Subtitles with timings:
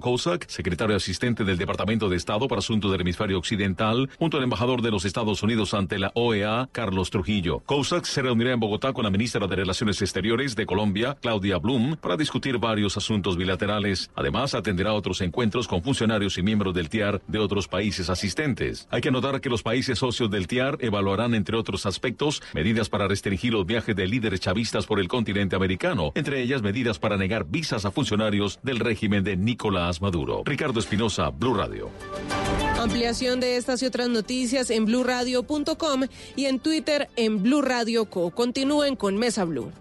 [0.00, 4.82] Kozak, secretario asistente del Departamento de Estado para Asuntos del Hemisferio Occidental, junto al embajador
[4.82, 7.60] de los Estados Unidos ante la OEA, Carlos Trujillo.
[7.60, 11.96] Kozak se reunirá en Bogotá con la ministra de Relaciones Exteriores de Colombia, Claudia Blum,
[11.96, 14.10] para discutir varios asuntos bilaterales.
[14.14, 18.88] Además, atenderá otros encuentros con funcionarios y miembros del TIAR de otros países asistentes.
[18.90, 23.08] Hay que anotar que los países socios del TIAR evaluarán, entre otros aspectos, medidas para
[23.08, 27.44] restringir los viajes de líderes chavistas por el continente americano, entre ellas medidas para negar
[27.46, 30.42] visas a funcionarios del régimen de Nicolás Maduro.
[30.44, 31.90] Ricardo Espinosa, Blue Radio.
[32.78, 36.02] Ampliación de estas y otras noticias en bluradio.com
[36.36, 38.30] y en Twitter en Blue Radio Co.
[38.30, 39.72] Continúen con Mesa Blue.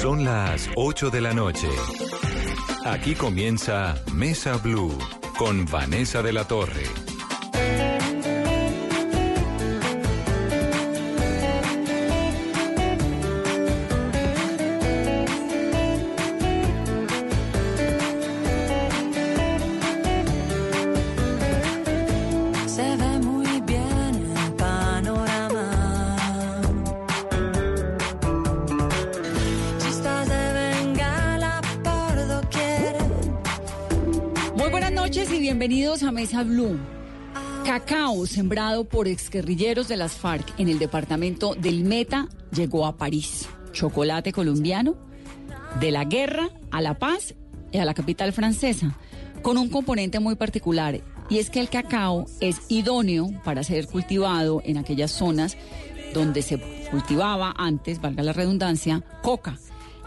[0.00, 1.68] Son las 8 de la noche.
[2.84, 4.96] Aquí comienza Mesa Blue
[5.38, 6.84] con Vanessa de la Torre.
[35.46, 36.76] Bienvenidos a Mesa Blue.
[37.64, 43.48] Cacao sembrado por exguerrilleros de las FARC en el departamento del Meta llegó a París.
[43.70, 44.96] Chocolate colombiano
[45.78, 47.36] de la guerra a la paz
[47.70, 48.98] y a la capital francesa,
[49.40, 54.62] con un componente muy particular, y es que el cacao es idóneo para ser cultivado
[54.64, 55.56] en aquellas zonas
[56.12, 56.58] donde se
[56.90, 59.60] cultivaba antes, valga la redundancia, coca.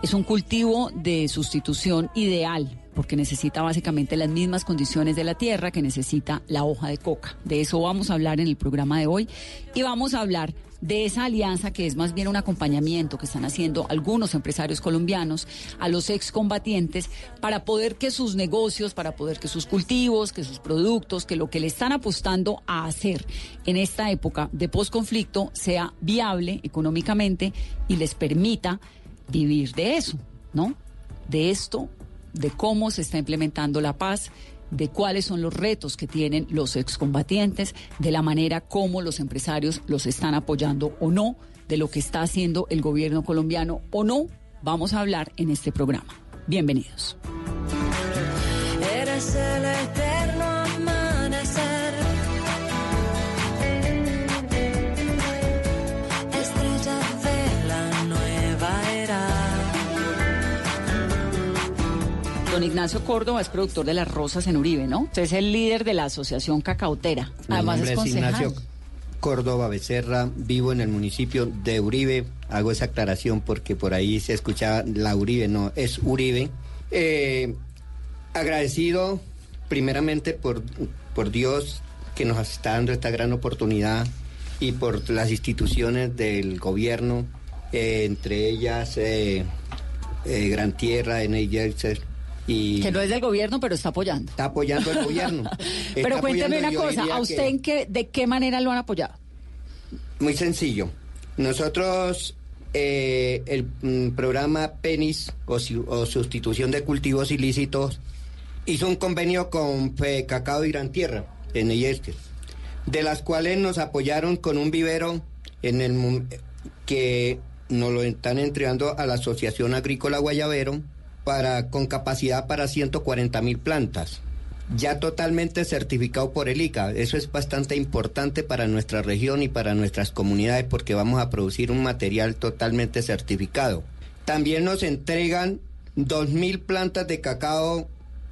[0.04, 5.72] Es un cultivo de sustitución ideal porque necesita básicamente las mismas condiciones de la tierra
[5.72, 7.38] que necesita la hoja de coca.
[7.46, 9.30] De eso vamos a hablar en el programa de hoy
[9.74, 13.46] y vamos a hablar de esa alianza que es más bien un acompañamiento que están
[13.46, 15.48] haciendo algunos empresarios colombianos
[15.80, 20.60] a los excombatientes para poder que sus negocios, para poder que sus cultivos, que sus
[20.60, 23.26] productos, que lo que le están apostando a hacer
[23.66, 27.54] en esta época de posconflicto sea viable económicamente
[27.88, 28.82] y les permita
[29.30, 30.18] vivir de eso,
[30.52, 30.76] ¿no?
[31.30, 31.88] De esto
[32.34, 34.32] de cómo se está implementando la paz,
[34.72, 39.82] de cuáles son los retos que tienen los excombatientes, de la manera como los empresarios
[39.88, 41.36] los están apoyando o no,
[41.68, 44.28] de lo que está haciendo el gobierno colombiano o no,
[44.62, 46.14] vamos a hablar en este programa.
[46.48, 47.18] Bienvenidos.
[62.60, 65.04] Don Ignacio Córdoba es productor de Las Rosas en Uribe, ¿no?
[65.04, 67.32] Usted es el líder de la Asociación Cacautera.
[67.48, 68.54] Además es, Ignacio
[69.22, 72.26] Córdoba Becerra, vivo en el municipio de Uribe.
[72.50, 76.50] Hago esa aclaración porque por ahí se escuchaba la Uribe, no, es Uribe.
[76.92, 77.56] Eh,
[78.34, 79.22] agradecido
[79.70, 80.62] primeramente por,
[81.16, 81.82] por Dios
[82.14, 84.06] que nos está dando esta gran oportunidad
[84.60, 87.26] y por las instituciones del gobierno,
[87.72, 89.46] eh, entre ellas eh,
[90.26, 91.24] Gran Tierra,
[92.82, 94.32] Que no es del gobierno, pero está apoyando.
[94.32, 95.50] Está apoyando el gobierno.
[95.94, 99.14] pero cuénteme una cosa, ¿a usted en qué, de qué manera lo han apoyado?
[100.20, 100.90] Muy sencillo.
[101.38, 102.36] Nosotros,
[102.74, 105.60] eh, el mm, programa PENIS o,
[106.06, 108.00] sustitución de cultivos ilícitos
[108.66, 109.96] hizo un convenio con
[110.28, 112.02] Cacao y Gran Tierra en el
[112.86, 115.22] de las cuales nos apoyaron con un vivero
[115.62, 116.26] en el
[116.86, 117.40] que
[117.70, 120.82] nos lo están entregando a la Asociación Agrícola Guayabero
[121.70, 124.22] con capacidad para 140 mil plantas,
[124.76, 126.92] ya totalmente certificado por el ICA.
[126.92, 131.72] Eso es bastante importante para nuestra región y para nuestras comunidades porque vamos a producir
[131.72, 133.84] un material totalmente certificado.
[134.26, 135.60] También nos entregan
[135.98, 137.88] 2.000 plantas de cacao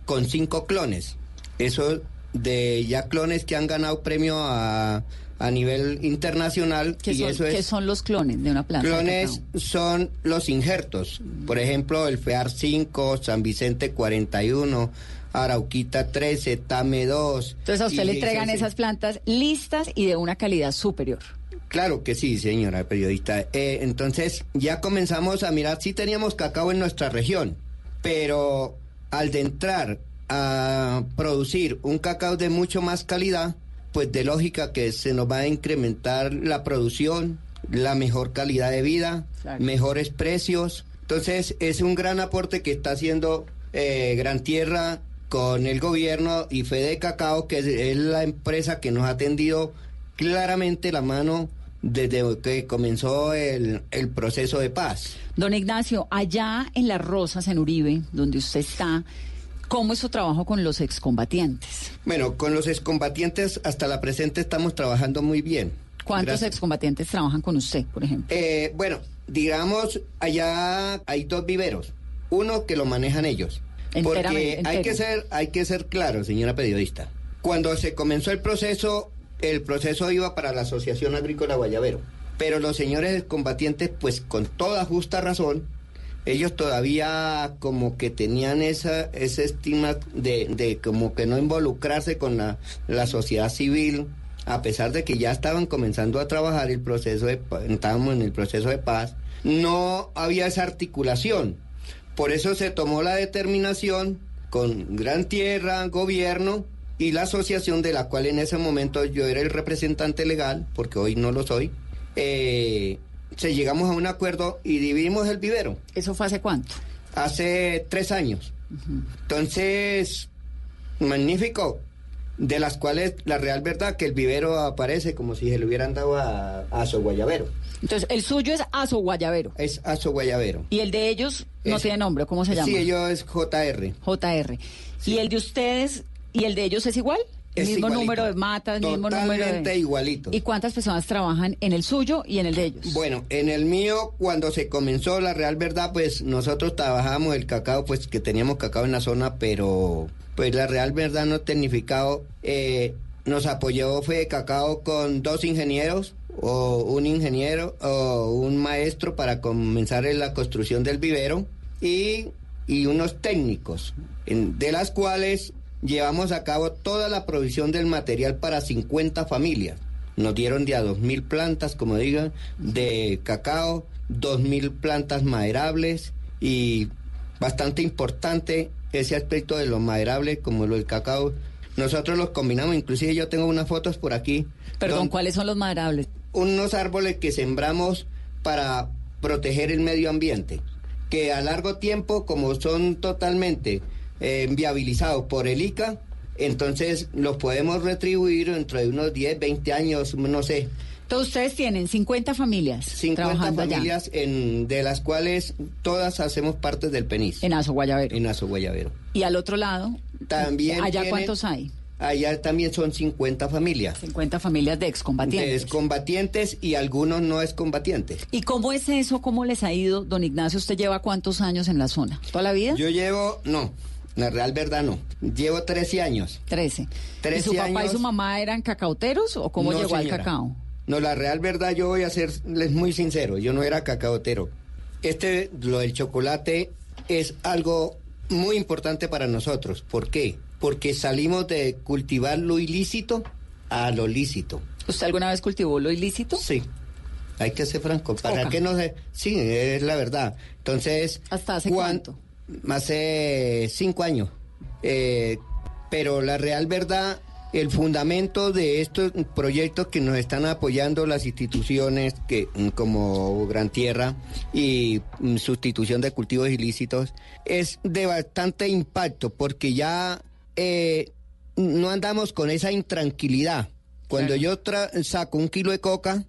[0.06, 1.16] con 5 clones.
[1.60, 2.02] Eso
[2.34, 5.04] de ya clones que han ganado premio a
[5.40, 6.98] a nivel internacional.
[7.02, 8.88] ¿Qué, son, ¿qué son los clones de una planta?
[8.88, 11.22] Clones son los injertos.
[11.46, 14.90] Por ejemplo, el FEAR 5, San Vicente 41,
[15.34, 17.56] Arauquita 13, Tame 2.
[17.60, 21.20] Entonces a usted le entregan esas plantas listas y de una calidad superior.
[21.68, 23.42] Claro que sí, señora periodista.
[23.54, 27.58] Eh, entonces ya comenzamos a mirar si teníamos cacao en nuestra región,
[28.02, 28.78] pero
[29.12, 30.00] al de entrar
[30.30, 33.56] a producir un cacao de mucho más calidad,
[33.98, 37.40] pues de lógica que se nos va a incrementar la producción,
[37.72, 39.26] la mejor calidad de vida,
[39.58, 40.86] mejores precios.
[41.02, 45.00] Entonces es un gran aporte que está haciendo eh, Gran Tierra
[45.30, 49.74] con el gobierno y Fede Cacao, que es, la empresa que nos ha atendido
[50.16, 51.50] claramente la mano
[51.82, 55.16] desde que comenzó el, el, proceso de paz.
[55.36, 59.04] Don Ignacio, allá en Las Rosas, en Uribe, donde usted está,
[59.68, 61.92] ¿Cómo es su trabajo con los excombatientes?
[62.06, 65.72] Bueno, con los excombatientes hasta la presente estamos trabajando muy bien.
[66.06, 66.48] ¿Cuántos Gracias.
[66.52, 68.34] excombatientes trabajan con usted, por ejemplo?
[68.36, 71.94] Eh, bueno, digamos, allá hay dos viveros.
[72.30, 73.62] Uno que lo manejan ellos.
[74.04, 77.10] Porque hay que, ser, hay que ser claro, señora periodista.
[77.42, 79.12] Cuando se comenzó el proceso,
[79.42, 82.00] el proceso iba para la Asociación Agrícola Guayabero.
[82.38, 85.68] Pero los señores combatientes, pues con toda justa razón,
[86.28, 92.38] ellos todavía como que tenían esa, ese estigma de, de como que no involucrarse con
[92.38, 92.58] la,
[92.88, 94.08] la sociedad civil,
[94.46, 97.40] a pesar de que ya estaban comenzando a trabajar el proceso de
[97.70, 101.56] estábamos en el proceso de paz, no había esa articulación.
[102.16, 104.20] Por eso se tomó la determinación
[104.50, 106.66] con Gran Tierra, gobierno
[106.98, 111.00] y la asociación de la cual en ese momento yo era el representante legal, porque
[111.00, 111.72] hoy no lo soy,
[112.16, 112.98] eh,
[113.36, 116.74] se llegamos a un acuerdo y dividimos el vivero ¿Eso fue hace cuánto?
[117.16, 118.54] hace tres años.
[119.24, 120.30] Entonces,
[121.00, 121.80] magnífico,
[122.38, 125.94] de las cuales la real verdad que el vivero aparece como si se le hubieran
[125.94, 127.48] dado a, a su guayabero.
[127.82, 129.52] Entonces, el suyo es Aso Guayabero.
[129.58, 130.66] Es a su guayabero.
[130.72, 132.66] Y el de ellos no Es- tiene nombre, ¿cómo se llama?
[132.66, 133.94] Sí, ellos es JR.
[134.04, 134.58] JR.
[135.06, 136.04] ¿Y el de ustedes
[136.34, 137.20] y el de ellos es igual?
[137.62, 138.00] El mismo igualito.
[138.02, 139.78] número de matas, el mismo número de...
[139.78, 140.30] igualito.
[140.34, 142.94] ¿Y cuántas personas trabajan en el suyo y en el de ellos?
[142.94, 147.86] Bueno, en el mío, cuando se comenzó la real verdad, pues nosotros trabajábamos el cacao,
[147.86, 152.94] pues que teníamos cacao en la zona, pero pues la real verdad no tecnificado eh,
[153.26, 160.06] nos apoyó fue cacao con dos ingenieros o un ingeniero o un maestro para comenzar
[160.06, 161.46] en la construcción del vivero
[161.82, 162.28] y,
[162.68, 163.96] y unos técnicos,
[164.28, 169.80] en- de las cuales llevamos a cabo toda la provisión del material para 50 familias.
[170.16, 176.90] Nos dieron de a 2.000 plantas, como digan, de cacao, 2.000 plantas maderables y
[177.40, 181.34] bastante importante ese aspecto de lo maderable como lo del cacao.
[181.76, 184.48] Nosotros los combinamos, inclusive yo tengo unas fotos por aquí.
[184.80, 186.08] Perdón, ¿cuáles son los maderables?
[186.38, 188.06] unos árboles que sembramos
[188.44, 188.90] para
[189.22, 190.62] proteger el medio ambiente,
[191.10, 193.82] que a largo tiempo, como son totalmente
[194.20, 196.00] eh, viabilizados por el ICA,
[196.38, 200.70] entonces los podemos retribuir dentro de unos 10, 20 años, no sé,
[201.04, 206.56] Entonces, ustedes tienen 50 familias 50 trabajando allá familias en, de las cuales todas hacemos
[206.56, 208.16] parte del PENIS, en Aso Guayabero.
[208.16, 208.92] en Azo Guayabero.
[209.14, 209.96] Y al otro lado,
[210.28, 211.72] También ¿allá tienen- cuántos hay?
[212.00, 213.98] Allá también son 50 familias.
[214.02, 215.64] 50 familias de De excombatientes.
[215.64, 218.28] excombatientes y algunos no excombatientes.
[218.30, 219.20] ¿Y cómo es eso?
[219.20, 220.60] ¿Cómo les ha ido, don Ignacio?
[220.60, 222.22] ¿Usted lleva cuántos años en la zona?
[222.32, 222.76] ¿Toda la vida?
[222.76, 223.72] Yo llevo, no,
[224.18, 225.00] la real verdad no.
[225.22, 226.42] Llevo 13 años.
[226.50, 226.82] Trece.
[226.84, 230.54] ¿Y 13 su papá y su mamá eran cacauteros o cómo No, llegó al cacao?
[230.88, 234.50] No, la real verdad yo voy a serles muy sincero, yo no era cacaotero.
[235.04, 236.72] Este, lo del chocolate,
[237.08, 237.98] es algo
[238.30, 239.82] muy importante para nosotros.
[239.90, 240.38] ¿Por qué?
[240.60, 243.24] Porque salimos de cultivar lo ilícito
[243.70, 244.62] a lo lícito.
[244.88, 246.38] ¿Usted alguna vez cultivó lo ilícito?
[246.38, 246.64] Sí.
[247.40, 248.16] Hay que ser franco.
[248.16, 248.50] ¿Para Coca.
[248.50, 248.96] qué no se.?
[249.12, 250.36] Sí, es la verdad.
[250.58, 251.22] Entonces.
[251.30, 252.20] ¿Hasta hace cuan- cuánto?
[252.70, 254.30] Hace cinco años.
[254.84, 255.38] Eh,
[255.90, 257.20] pero la real verdad,
[257.54, 263.70] el fundamento de estos proyectos que nos están apoyando las instituciones que mm, como Gran
[263.70, 264.16] Tierra
[264.54, 267.14] y mm, sustitución de cultivos ilícitos
[267.46, 270.22] es de bastante impacto porque ya
[270.56, 271.12] eh,
[271.56, 273.70] no andamos con esa intranquilidad.
[274.10, 274.42] Cuando Claro.
[274.42, 276.24] yo tra- saco un kilo de coca,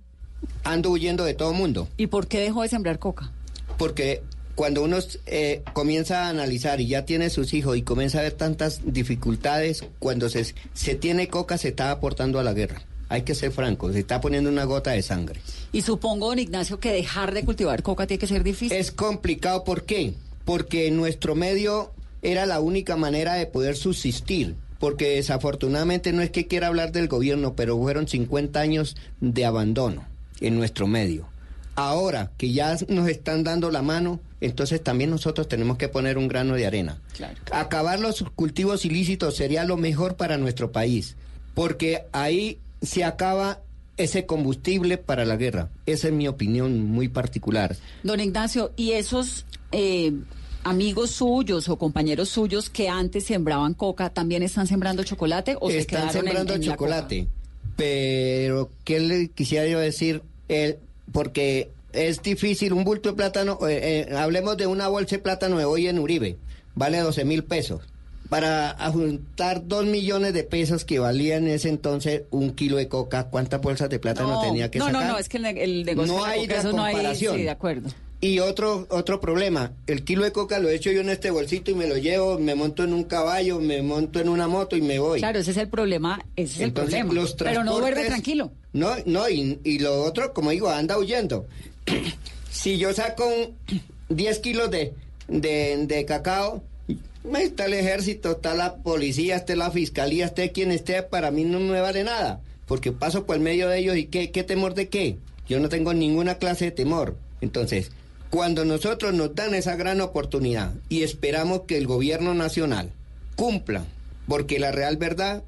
[0.64, 3.32] ando huyendo de todo mundo ¿Y por qué dejó de sembrar coca?
[3.76, 4.22] porque
[4.58, 8.32] cuando uno eh, comienza a analizar y ya tiene sus hijos y comienza a ver
[8.32, 12.82] tantas dificultades, cuando se, se tiene coca se está aportando a la guerra.
[13.08, 15.40] Hay que ser franco, se está poniendo una gota de sangre.
[15.70, 18.76] Y supongo, don Ignacio, que dejar de cultivar coca tiene que ser difícil.
[18.76, 20.14] Es complicado, ¿por qué?
[20.44, 24.56] Porque en nuestro medio era la única manera de poder subsistir.
[24.80, 30.04] Porque desafortunadamente no es que quiera hablar del gobierno, pero fueron 50 años de abandono
[30.40, 31.28] en nuestro medio.
[31.76, 36.28] Ahora que ya nos están dando la mano, entonces también nosotros tenemos que poner un
[36.28, 37.00] grano de arena.
[37.16, 37.34] Claro.
[37.52, 41.16] Acabar los cultivos ilícitos sería lo mejor para nuestro país,
[41.54, 43.60] porque ahí se acaba
[43.96, 45.70] ese combustible para la guerra.
[45.86, 47.76] Esa es mi opinión muy particular.
[48.04, 50.12] Don Ignacio, ¿y esos eh,
[50.62, 55.78] amigos suyos o compañeros suyos que antes sembraban coca también están sembrando chocolate o se
[55.78, 57.32] Están quedaron en- sembrando en la chocolate, coca?
[57.76, 60.22] pero ¿qué le quisiera yo decir?
[61.12, 61.70] Porque
[62.06, 65.64] es difícil, un bulto de plátano, eh, eh, hablemos de una bolsa de plátano de
[65.64, 66.36] hoy en Uribe,
[66.74, 67.82] vale 12 mil pesos.
[68.28, 73.24] Para juntar dos millones de pesos que valía en ese entonces un kilo de coca,
[73.30, 75.06] ¿cuántas bolsas de plátano No, tenía que no, sacar?
[75.06, 77.36] no, no, es que el, el negocio No de hay coca, eso no hay, comparación.
[77.36, 77.88] sí, de acuerdo.
[78.20, 81.74] Y otro, otro problema, el kilo de coca lo echo yo en este bolsito y
[81.74, 84.98] me lo llevo, me monto en un caballo, me monto en una moto y me
[84.98, 85.20] voy.
[85.20, 87.22] Claro, ese es el problema, ese es Entonces, el problema.
[87.22, 88.50] los Pero no duerme tranquilo.
[88.74, 91.46] No, no, y, y lo otro, como digo, anda huyendo.
[92.50, 93.56] si yo saco un
[94.08, 94.94] 10 kilos de,
[95.28, 96.62] de, cacao,
[97.40, 101.60] está el ejército, está la policía, está la fiscalía, esté quien esté, para mí no
[101.60, 102.40] me vale nada.
[102.66, 105.16] Porque paso por el medio de ellos y ¿qué, qué temor de qué?
[105.48, 107.16] Yo no tengo ninguna clase de temor.
[107.40, 107.90] Entonces,
[108.30, 112.90] cuando nosotros nos dan esa gran oportunidad y esperamos que el gobierno nacional
[113.36, 113.84] cumpla,
[114.26, 115.42] porque la real verdad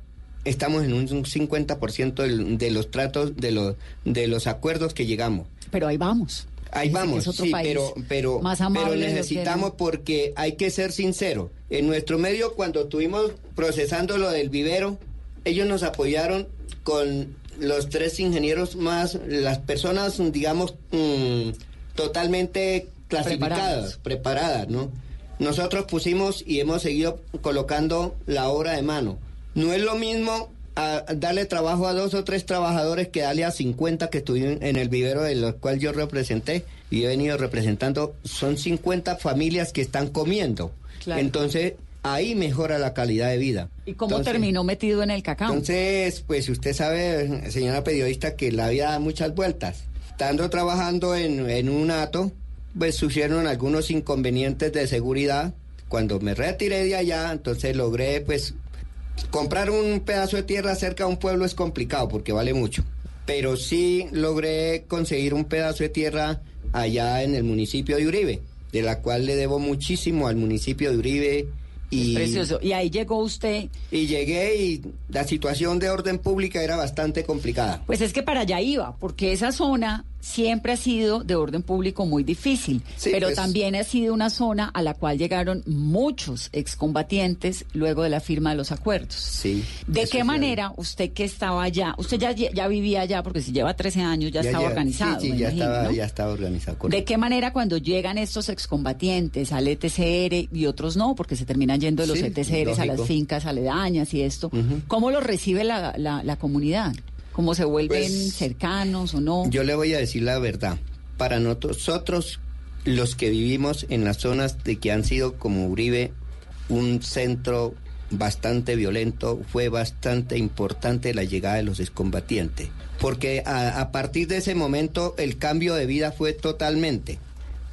[0.47, 5.47] estamos en un 50% del- de los tratos, de los, de los acuerdos que llegamos.
[5.71, 6.47] Pero ahí vamos.
[6.73, 10.71] Ahí vamos, es otro sí, país pero, pero, más pero amable necesitamos porque hay que
[10.71, 11.51] ser sincero.
[11.69, 14.99] En nuestro medio, cuando estuvimos procesando lo del vivero,
[15.45, 16.47] ellos nos apoyaron
[16.85, 21.51] con los tres ingenieros más, las personas, digamos, mm,
[21.95, 24.91] totalmente clasificadas, preparadas, ¿no?
[25.39, 29.19] Nosotros pusimos y hemos seguido colocando la obra de mano.
[29.55, 33.51] No es lo mismo a darle trabajo a dos o tres trabajadores que darle a
[33.51, 38.15] 50 que estuvieron en el vivero de los cual yo representé y he venido representando.
[38.25, 40.73] Son 50 familias que están comiendo.
[41.03, 41.21] Claro.
[41.21, 43.69] Entonces, ahí mejora la calidad de vida.
[43.87, 45.49] ¿Y cómo Entonces- terminó metido en el cacao?
[45.49, 49.85] entonces, pues usted sabe, señora periodista, que la vida da muchas vueltas.
[50.11, 52.31] Estando trabajando en, en un ato,
[52.79, 55.55] pues surgieron algunos inconvenientes de seguridad.
[55.89, 58.55] Cuando me retiré de allá, entonces logré, pues,
[59.31, 62.85] comprar un pedazo de tierra cerca de un pueblo es complicado porque vale mucho.
[63.27, 66.41] Pero sí logré conseguir un pedazo de tierra
[66.73, 70.99] allá en el municipio de Uribe, de la cual le debo muchísimo al municipio de
[70.99, 71.49] Uribe.
[71.91, 72.61] Y, Precioso.
[72.63, 73.69] Y ahí llegó usted.
[73.91, 77.83] y llegué y la situación de orden pública era bastante complicada.
[77.87, 82.07] Pues es que para allá iba, porque esa zona siempre ha sido de orden público
[82.07, 87.65] muy difícil, Sí, pero también ha sido una zona a la cual llegaron muchos excombatientes
[87.73, 89.15] luego de la firma de los acuerdos.
[89.15, 89.65] Sí.
[89.87, 93.75] ¿De qué manera usted que estaba allá, usted ya, ya vivía allá, porque si lleva
[93.75, 95.21] 13 años ya, estaba ya- organizado?
[95.21, 95.91] Sí, sí, me ya, imagino, estaba, ¿no?
[95.93, 96.79] ya estaba organizado.
[96.79, 96.97] correcto.
[96.99, 101.81] ¿De qué manera cuando llegan estos excombatientes al ETCR y otros no, porque se terminan
[101.81, 104.51] yendo de los Sí, ETCRs a las fincas aledañas y esto?
[104.89, 106.95] ¿Cómo lo recibe la, la, la comunidad?
[107.33, 109.49] ¿Cómo se vuelven Pues, cercanos o no?
[109.51, 110.79] Yo le voy a decir la verdad.
[111.17, 112.41] Para nosotros,
[112.85, 116.13] los que vivimos en las zonas de que han sido como Uribe,
[116.69, 117.75] un centro
[118.11, 122.69] bastante violento, fue bastante importante la llegada de los excombatientes.
[122.99, 127.19] Porque a, a partir de ese momento el cambio de vida fue totalmente.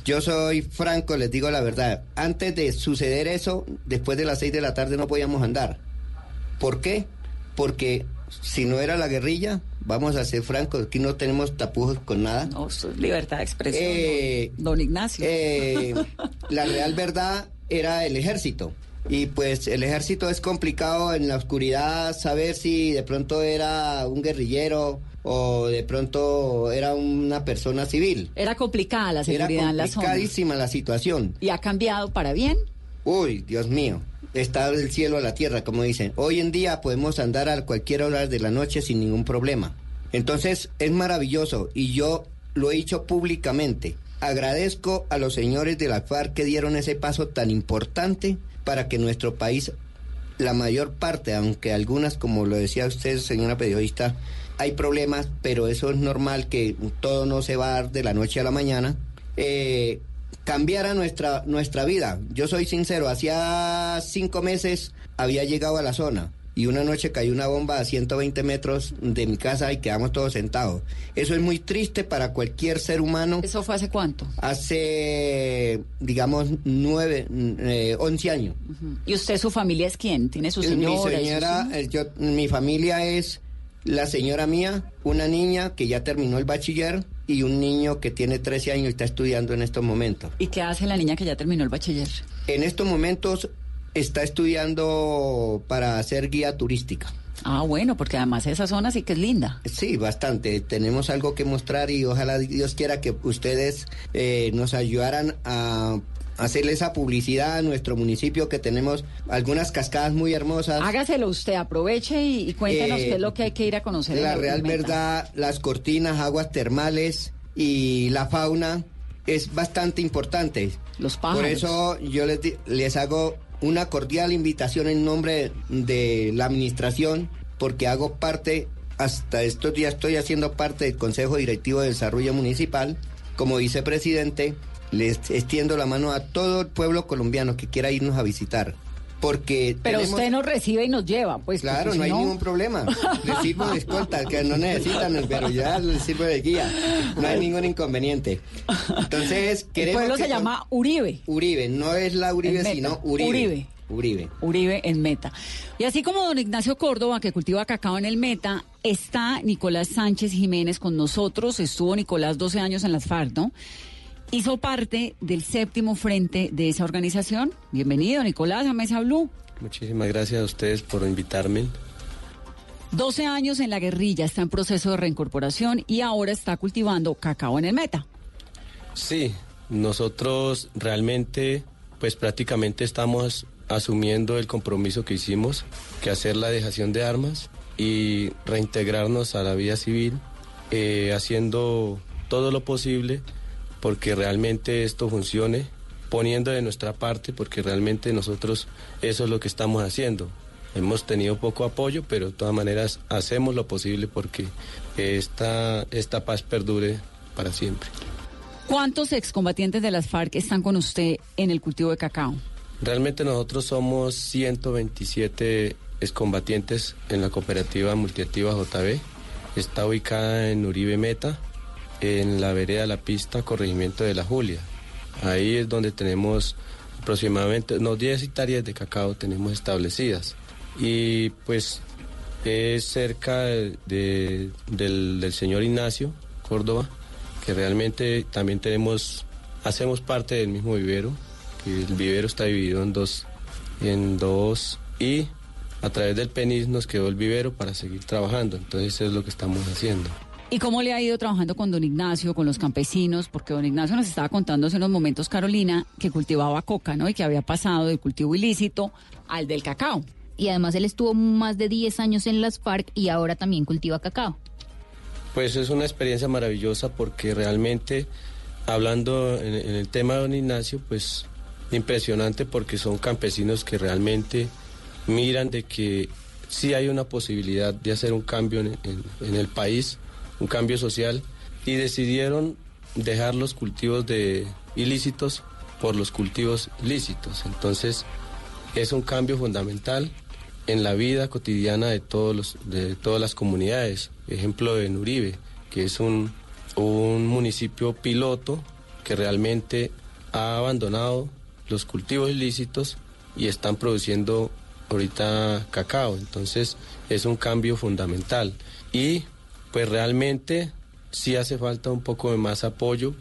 [0.06, 2.04] Yo soy franco, les digo la verdad.
[2.16, 5.80] Antes de suceder eso, después de las seis de la tarde no podíamos andar.
[6.60, 7.06] ¿Por qué?
[7.56, 12.24] Porque si no era la guerrilla, vamos a ser francos, aquí no tenemos tapujos con
[12.24, 12.46] nada.
[12.48, 13.84] No, es libertad de expresión.
[13.86, 15.26] Eh, don, don Ignacio.
[15.28, 15.94] Eh,
[16.50, 18.74] la real verdad era el ejército.
[19.10, 24.22] Y pues el ejército es complicado en la oscuridad saber si de pronto era un
[24.22, 28.30] guerrillero o de pronto era una persona civil.
[28.36, 29.96] Era complicada la Era seguridad en la zona.
[30.08, 31.36] complicadísima la situación.
[31.40, 32.58] ¿Y ha cambiado para bien?
[33.06, 34.02] Uy, Dios mío,
[34.34, 36.14] está del cielo a la tierra, como dicen.
[36.16, 39.76] Hoy en día podemos andar a cualquier hora de la noche sin ningún problema.
[40.12, 43.96] Entonces es maravilloso y yo lo he dicho públicamente.
[44.20, 48.98] Agradezco a los señores de la FARC que dieron ese paso tan importante para que
[48.98, 49.72] nuestro país,
[50.38, 54.16] la mayor parte, aunque algunas, como lo decía usted, señora periodista,
[54.58, 58.14] hay problemas, pero eso es normal que todo no se va a dar de la
[58.14, 58.96] noche a la mañana.
[59.36, 60.00] Eh,
[60.48, 62.20] cambiara nuestra, nuestra vida.
[62.34, 67.34] Yo soy sincero, hacía cinco meses había llegado a la zona y una noche cayó
[67.34, 70.84] una bomba a 120 metros de mi casa y quedamos todos sentados.
[71.16, 73.42] Eso es muy triste para cualquier ser humano.
[73.44, 74.26] ¿Eso fue hace cuánto?
[74.38, 78.56] Hace, digamos, nueve, eh, once años.
[78.70, 79.00] Ujú.
[79.06, 80.30] ¿Y usted, su familia es quién?
[80.30, 80.96] ¿Tiene su señora?
[80.96, 83.42] mi señora, eh, yo, mi familia es
[83.84, 88.40] la señora mía, una niña que ya terminó el bachiller y un niño que tiene
[88.40, 90.32] 13 años y está estudiando en estos momentos.
[90.40, 92.08] ¿Y qué hace la niña que ya terminó el bachiller?
[92.48, 93.50] En estos momentos
[93.94, 97.12] está estudiando para ser guía turística.
[97.44, 99.62] Ah, bueno, porque además esa zona sí que es linda.
[99.66, 100.60] Sí, bastante.
[100.60, 106.00] Tenemos algo que mostrar y ojalá Dios quiera que ustedes eh, nos ayudaran a
[106.38, 110.82] hacerle esa publicidad a nuestro municipio que tenemos algunas cascadas muy hermosas.
[110.82, 113.82] Hágaselo usted, aproveche y, y cuéntenos Eh, qué es lo que hay que ir a
[113.82, 114.18] conocer.
[114.22, 118.84] La el real verdad, las cortinas, aguas termales y la fauna
[119.26, 120.72] es bastante importante.
[121.00, 121.42] Los pájaros.
[121.42, 127.88] Por eso yo les, les hago una cordial invitación en nombre de la administración, porque
[127.88, 128.68] hago parte,
[128.98, 132.98] hasta estos días estoy haciendo parte del Consejo Directivo de Desarrollo Municipal
[133.36, 134.56] como vicepresidente
[134.92, 138.76] les extiendo la mano a todo el pueblo colombiano que quiera irnos a visitar.
[139.20, 141.62] Porque Pero tenemos- usted nos recibe y nos lleva, pues.
[141.62, 142.86] Claro, no hay ningún problema.
[143.24, 146.72] Les sirvo de escolta, que no necesitan, pero ya les sirvo de guía.
[147.20, 148.40] No hay ningún inconveniente.
[148.96, 150.02] Entonces, El queremos.
[150.02, 151.22] pueblo que se con- llama Uribe.
[151.26, 153.30] Uribe, no es la Uribe, sino Uribe.
[153.30, 153.68] Uribe.
[153.90, 154.30] Uribe.
[154.42, 155.32] Uribe en Meta.
[155.80, 160.32] Y así como don Ignacio Córdoba, que cultiva cacao en el Meta, está Nicolás Sánchez
[160.34, 161.60] Jiménez con nosotros.
[161.60, 163.52] Estuvo Nicolás 12 años en las FARC, ¿no?
[164.30, 167.54] Hizo parte del séptimo frente de esa organización.
[167.72, 169.30] Bienvenido, Nicolás, a Mesa Blue.
[169.62, 171.68] Muchísimas gracias a ustedes por invitarme.
[172.92, 177.58] 12 años en la guerrilla, está en proceso de reincorporación y ahora está cultivando cacao
[177.58, 178.06] en el Meta.
[178.94, 179.34] Sí,
[179.70, 181.64] nosotros realmente,
[182.00, 185.64] pues prácticamente estamos asumiendo el compromiso que hicimos,
[186.02, 190.20] que hacer la dejación de armas y reintegrarnos a la vida civil,
[190.72, 193.22] eh, haciendo todo lo posible
[193.80, 195.68] porque realmente esto funcione,
[196.10, 198.68] poniendo de nuestra parte, porque realmente nosotros
[199.02, 200.30] eso es lo que estamos haciendo.
[200.76, 204.48] Hemos tenido poco apoyo, pero de todas maneras hacemos lo posible porque
[204.98, 207.00] esta, esta paz perdure
[207.36, 207.90] para siempre.
[208.68, 212.36] ¿Cuántos excombatientes de las FARC están con usted en el cultivo de cacao?
[212.82, 219.00] Realmente nosotros somos 127 excombatientes en la cooperativa multiactiva JB.
[219.56, 221.40] Está ubicada en Uribe Meta,
[222.02, 224.60] en la vereda La Pista, corregimiento de la Julia.
[225.24, 226.56] Ahí es donde tenemos
[227.02, 230.36] aproximadamente unos 10 hectáreas de cacao tenemos establecidas.
[230.80, 231.82] Y pues
[232.46, 236.14] es cerca de- de- del, del señor Ignacio
[236.48, 236.88] Córdoba,
[237.46, 239.26] que realmente también tenemos,
[239.64, 241.12] hacemos parte del mismo vivero,
[241.64, 243.26] que el vivero está dividido en dos,
[243.82, 245.28] en dos y
[245.82, 249.24] a través del PENIS nos quedó el vivero para seguir trabajando, entonces eso es lo
[249.24, 250.10] que estamos haciendo.
[250.50, 253.28] ¿Y cómo le ha ido trabajando con don Ignacio, con los campesinos?
[253.28, 257.10] Porque don Ignacio nos estaba contando hace unos momentos, Carolina, que cultivaba coca, ¿no?
[257.10, 258.92] Y que había pasado del cultivo ilícito
[259.28, 260.06] al del cacao.
[260.38, 264.00] Y además él estuvo más de 10 años en las FARC y ahora también cultiva
[264.00, 264.38] cacao.
[265.34, 268.06] Pues es una experiencia maravillosa porque realmente,
[268.68, 271.26] hablando en, en el tema de don Ignacio, pues
[271.72, 274.48] impresionante porque son campesinos que realmente
[275.08, 276.08] miran de que
[276.48, 279.98] sí hay una posibilidad de hacer un cambio en, en- en el país,
[280.40, 281.22] un cambio social,
[281.66, 282.56] y decidieron
[282.96, 285.44] dejar los cultivos de ilícitos
[285.82, 287.44] por los cultivos lícitos.
[287.46, 288.06] Entonces,
[288.76, 290.12] es un cambio fundamental
[290.68, 294.12] en la vida cotidiana de todos los de todas las comunidades.
[294.28, 295.36] Ejemplo en Uribe,
[295.70, 296.32] que es un,
[296.76, 298.64] un municipio piloto
[299.04, 299.92] que realmente
[300.34, 301.30] ha abandonado
[301.70, 302.98] los cultivos ilícitos
[303.36, 304.52] y están produciendo
[304.90, 306.18] ahorita cacao.
[306.18, 306.78] Entonces
[307.10, 308.54] es un cambio fundamental.
[308.92, 309.24] Y
[309.78, 310.72] pues realmente
[311.12, 313.14] sí hace falta un poco de más apoyo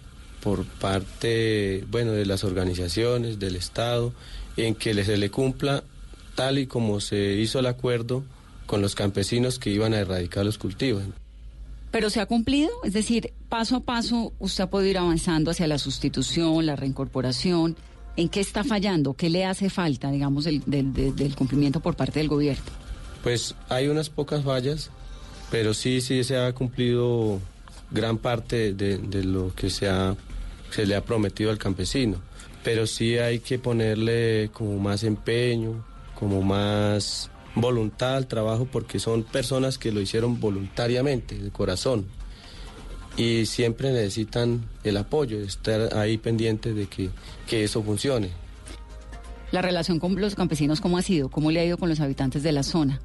[0.42, 4.14] por parte, bueno, de las organizaciones, del Estado,
[4.56, 5.84] en que se le cumpla
[6.34, 8.24] tal y como se hizo el acuerdo
[8.64, 11.02] con los campesinos que iban a erradicar los cultivos.
[11.90, 15.66] Pero se ha cumplido, es decir, paso a paso usted ha podido ir avanzando hacia
[15.66, 17.76] la sustitución, la reincorporación.
[18.16, 19.12] ¿En qué está fallando?
[19.12, 22.64] ¿Qué le hace falta, digamos, del- del cumplimiento por parte del gobierno?
[23.22, 24.90] Pues hay unas pocas fallas,
[25.50, 27.40] pero sí, sí se ha cumplido
[27.90, 30.16] gran parte de, lo que se, ha,
[30.76, 32.18] le ha prometido al campesino.
[32.64, 35.84] Pero sí hay que ponerle como más empeño,
[36.18, 42.06] como más voluntad al trabajo, porque son personas que lo hicieron voluntariamente, de corazón.
[43.16, 47.08] Y siempre necesitan el apoyo, estar ahí pendientes de que,
[47.46, 48.30] que eso funcione.
[49.52, 51.30] La relación con los campesinos, ¿cómo ha sido?
[51.30, 53.00] ¿Cómo le ha ido con los habitantes de la zona?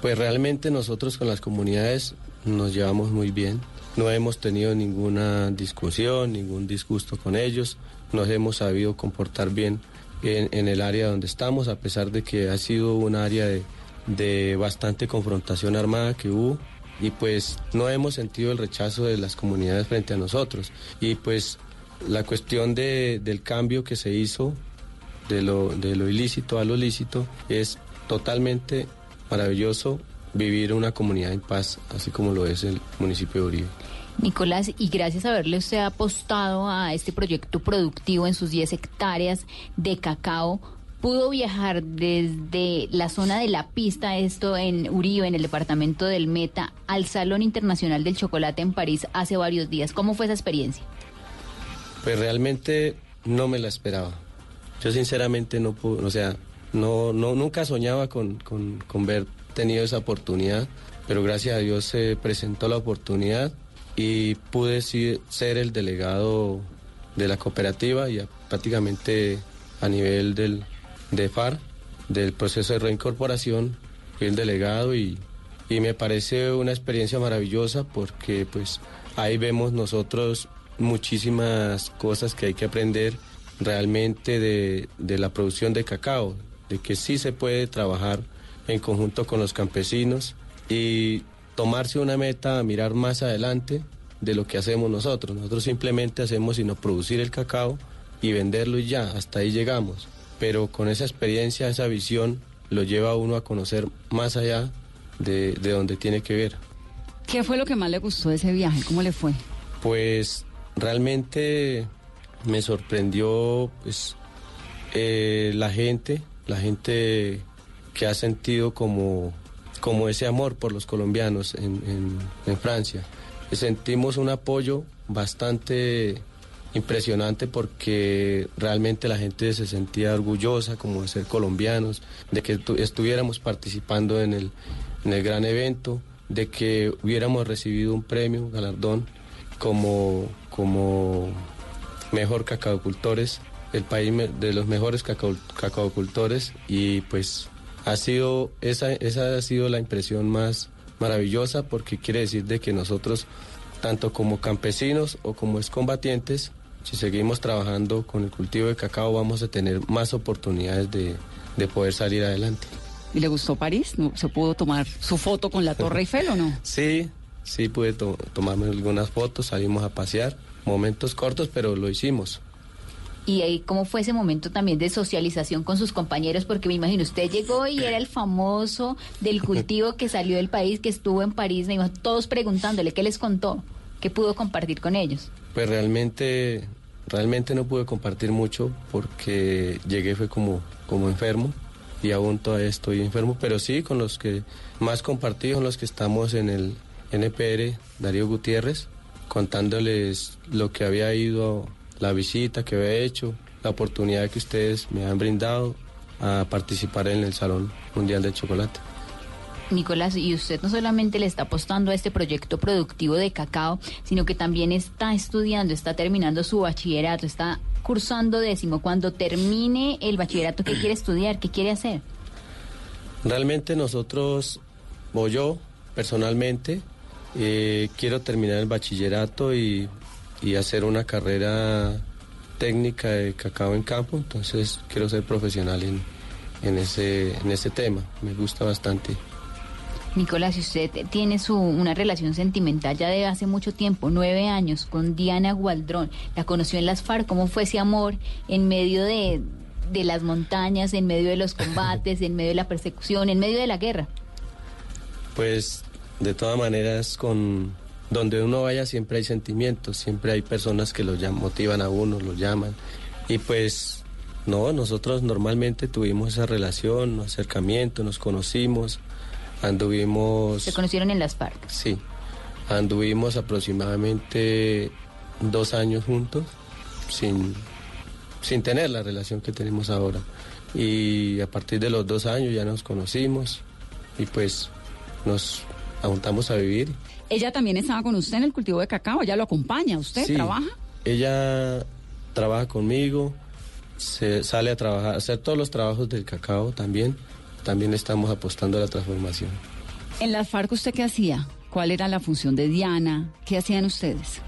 [0.00, 3.60] Pues realmente nosotros con las comunidades nos llevamos muy bien.
[3.96, 7.78] No hemos tenido ninguna discusión, ningún disgusto con ellos.
[8.12, 9.80] Nos hemos sabido comportar bien
[10.22, 13.62] en, el área donde estamos, a pesar de que ha sido un área de,
[14.06, 16.58] de bastante confrontación armada que hubo.
[17.00, 20.70] Y pues no hemos sentido el rechazo de las comunidades frente a nosotros.
[21.00, 21.58] Y pues
[22.08, 24.52] la cuestión de- del cambio que se hizo
[25.28, 28.86] de lo, de lo ilícito a lo lícito, es totalmente
[29.30, 30.00] maravilloso
[30.34, 33.68] vivir una comunidad en paz, así como lo es el municipio de Uribe.
[34.20, 39.46] Nicolás, y gracias a haberle usted apostado a este proyecto productivo en sus 10 hectáreas
[39.76, 40.60] de cacao,
[41.00, 46.26] pudo viajar desde la zona de la pista, esto en Uribe, en el departamento del
[46.26, 49.92] Meta, al Salón Internacional del Chocolate en París hace varios días.
[49.92, 50.82] ¿Cómo fue esa experiencia?
[52.02, 54.12] Pues realmente no me la esperaba.
[54.82, 56.36] Yo sinceramente no pude, o sea,
[56.72, 60.68] no, no, nunca soñaba con, con, con ver tenido esa oportunidad,
[61.06, 63.52] pero gracias a Dios se presentó la oportunidad
[63.96, 66.60] y pude ser el delegado
[67.16, 69.38] de la cooperativa y prácticamente
[69.80, 70.64] a nivel del,
[71.10, 71.58] de FAR,
[72.08, 73.76] del proceso de reincorporación,
[74.16, 75.18] fui el delegado y,
[75.68, 78.80] y me parece una experiencia maravillosa porque pues
[79.16, 83.14] ahí vemos nosotros muchísimas cosas que hay que aprender
[83.60, 86.36] realmente de, de, la producción de cacao,
[86.68, 88.20] de que sí se puede trabajar
[88.66, 90.34] en conjunto con los campesinos
[90.68, 91.22] y
[91.54, 93.82] tomarse una meta a mirar más adelante
[94.20, 95.36] de lo que hacemos nosotros.
[95.36, 97.78] Nosotros simplemente hacemos sino producir el cacao
[98.20, 100.08] y venderlo y ya, hasta ahí llegamos.
[100.38, 104.70] Pero con esa experiencia, esa visión, lo lleva a uno a conocer más allá
[105.18, 106.56] de, de donde tiene que ver.
[107.26, 108.82] ¿Qué fue lo que más le gustó de ese viaje?
[108.86, 109.32] ¿Cómo le fue?
[109.82, 110.44] Pues
[110.76, 111.86] realmente
[112.44, 114.16] me sorprendió pues,
[114.94, 117.40] eh, la gente, la gente
[117.94, 119.32] que ha sentido como,
[119.80, 123.04] como ese amor por los colombianos en, en, Francia.
[123.52, 126.20] Sentimos un apoyo bastante
[126.74, 133.38] impresionante porque realmente la gente se sentía orgullosa como de ser colombianos, de que estuviéramos
[133.38, 134.50] participando en el,
[135.04, 139.06] en el gran evento, de que hubiéramos recibido un premio, galardón
[139.58, 141.30] como, como
[142.12, 143.40] mejor cacaocultores,
[143.72, 147.48] el país de los mejores cacao, cacaocultores y pues
[147.84, 150.68] ha sido, esa, esa ha sido la impresión más
[151.00, 153.26] maravillosa porque quiere decir de que nosotros,
[153.80, 156.52] tanto como campesinos o como excombatientes,
[156.84, 161.16] si seguimos trabajando con el cultivo de cacao vamos a tener más oportunidades de,
[161.56, 162.66] de poder salir adelante.
[163.14, 163.94] ¿Y le gustó París?
[164.14, 166.52] ¿Se pudo tomar su foto con la Torre Eiffel o no?
[166.62, 167.10] Sí,
[167.42, 172.40] sí pude to tomarme algunas fotos, salimos a pasear, momentos cortos, pero lo hicimos.
[173.28, 176.46] ¿Y ahí cómo fue ese momento también de socialización con sus compañeros?
[176.46, 180.80] Porque me imagino, usted llegó y era el famoso del cultivo que salió del país,
[180.80, 183.62] que estuvo en París, me imagino, todos preguntándole qué les contó,
[184.00, 185.28] qué pudo compartir con ellos.
[185.52, 186.66] Pues realmente,
[187.06, 191.52] realmente no pude compartir mucho porque llegué fue como, como enfermo
[192.02, 194.42] y aún todavía estoy enfermo, pero sí con los que
[194.80, 196.76] más compartí, con los que estamos en el
[197.12, 198.88] NPR, Darío Gutiérrez,
[199.28, 201.68] contándoles lo que había ido,
[202.00, 205.74] la visita que había hecho, la oportunidad que ustedes me han brindado
[206.20, 208.80] a participar en el Salón Mundial del Chocolate.
[209.70, 214.24] Nicolás, y usted no solamente le está apostando a este proyecto productivo de cacao, sino
[214.24, 218.80] que también está estudiando, está terminando su bachillerato, está cursando décimo.
[218.80, 221.38] Cuando termine el bachillerato, ¿qué quiere estudiar?
[221.38, 222.00] ¿Qué quiere hacer?
[223.24, 224.60] Realmente nosotros,
[225.12, 225.58] o yo
[225.94, 226.80] personalmente,
[227.36, 229.88] eh, quiero terminar el bachillerato y,
[230.42, 232.00] y hacer una carrera
[232.58, 236.02] técnica de cacao en campo, entonces quiero ser profesional en,
[236.62, 239.16] en, ese, en ese tema, me gusta bastante.
[240.16, 245.14] Nicolás, usted tiene su, una relación sentimental ya de hace mucho tiempo, nueve años, con
[245.14, 246.10] Diana Gualdrón.
[246.34, 247.26] La conoció en las FARC.
[247.26, 248.14] ¿Cómo fue ese amor
[248.48, 249.40] en medio de,
[249.92, 253.58] de las montañas, en medio de los combates, en medio de la persecución, en medio
[253.58, 254.08] de la guerra?
[255.36, 255.84] Pues
[256.18, 257.74] de todas maneras, con
[258.10, 262.34] donde uno vaya siempre hay sentimientos, siempre hay personas que lo motivan a uno, lo
[262.34, 262.74] llaman.
[263.28, 264.04] Y pues
[264.46, 269.00] no, nosotros normalmente tuvimos esa relación, acercamiento, nos conocimos
[269.62, 270.62] Anduvimos...
[270.62, 271.68] ¿Se conocieron en las FARC?
[271.68, 271.98] Sí,
[272.68, 274.90] anduvimos aproximadamente
[275.40, 276.44] dos años juntos
[277.08, 277.54] sin,
[278.40, 280.20] sin tener la relación que tenemos ahora.
[280.74, 283.60] Y a partir de los dos años ya nos conocimos
[284.18, 284.70] y pues
[285.24, 285.62] nos
[286.02, 286.90] juntamos a vivir.
[287.30, 289.22] ¿Ella también estaba con usted en el cultivo de cacao?
[289.22, 289.98] ¿Ella lo acompaña?
[289.98, 290.68] ¿Usted sí, trabaja?
[291.04, 291.84] Ella
[292.34, 293.34] trabaja conmigo,
[293.96, 297.16] se sale a trabajar, a hacer todos los trabajos del cacao también
[297.68, 299.50] también estamos apostando a la transformación.
[300.20, 301.46] ¿En las FARC usted qué hacía?
[301.70, 303.30] ¿Cuál era la función de Diana?
[303.44, 304.40] ¿Qué hacían ustedes?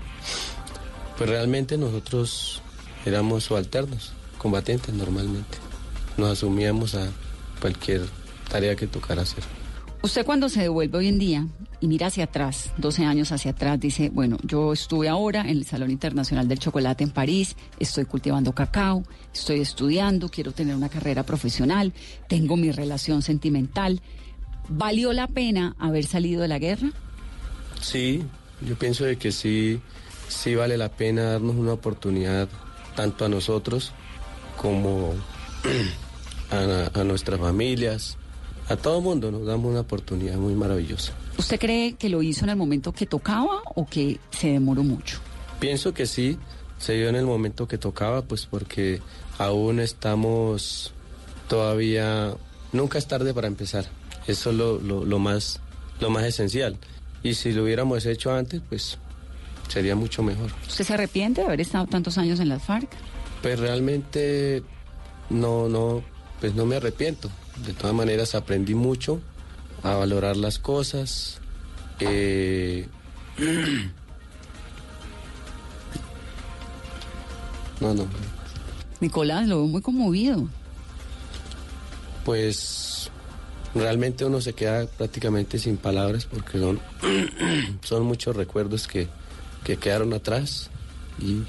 [1.18, 2.62] Pues realmente nosotros
[3.04, 5.58] éramos subalternos, combatientes normalmente.
[6.16, 7.08] Nos asumíamos a
[7.60, 8.06] cualquier
[8.50, 9.44] tarea que tocara hacer.
[10.02, 11.46] Usted cuando se devuelve hoy en día
[11.80, 15.64] y mira hacia atrás, 12 años hacia atrás, dice, bueno, yo estuve ahora en el
[15.64, 21.24] Salón Internacional del Chocolate en París, estoy cultivando cacao, estoy estudiando, quiero tener una carrera
[21.24, 21.92] profesional,
[22.28, 24.02] tengo mi relación sentimental.
[24.68, 26.90] ¿Valió la pena haber salido de la guerra?
[27.80, 28.22] Sí,
[28.60, 29.80] yo pienso de que sí,
[30.28, 32.48] sí vale la pena darnos una oportunidad
[32.94, 33.92] tanto a nosotros
[34.58, 35.14] como
[36.50, 38.18] a, a nuestras familias,
[38.70, 41.12] a todo mundo nos damos una oportunidad muy maravillosa.
[41.36, 45.18] ¿Usted cree que lo hizo en el momento que tocaba o que se demoró mucho?
[45.58, 46.38] Pienso que sí,
[46.78, 49.02] se dio en el momento que tocaba, pues porque
[49.38, 50.92] aún estamos
[51.48, 52.32] todavía,
[52.72, 53.86] nunca es tarde para empezar.
[54.28, 55.58] Eso es lo, lo, lo más,
[55.98, 56.76] lo más esencial.
[57.24, 58.98] Y si lo hubiéramos hecho antes, pues
[59.68, 60.52] sería mucho mejor.
[60.68, 62.88] ¿Usted se arrepiente de haber estado tantos años en las FARC?
[63.42, 64.62] Pues realmente
[65.28, 66.04] no, no,
[66.40, 67.28] pues no me arrepiento.
[67.66, 69.20] De todas maneras aprendí mucho
[69.82, 71.38] a valorar las cosas.
[72.00, 72.88] Eh,
[77.80, 78.06] no, no.
[79.00, 80.48] Nicolás, lo veo muy conmovido.
[82.24, 83.10] Pues
[83.74, 86.80] realmente uno se queda prácticamente sin palabras porque son,
[87.82, 89.08] son muchos recuerdos que,
[89.64, 90.70] que quedaron atrás
[91.20, 91.42] y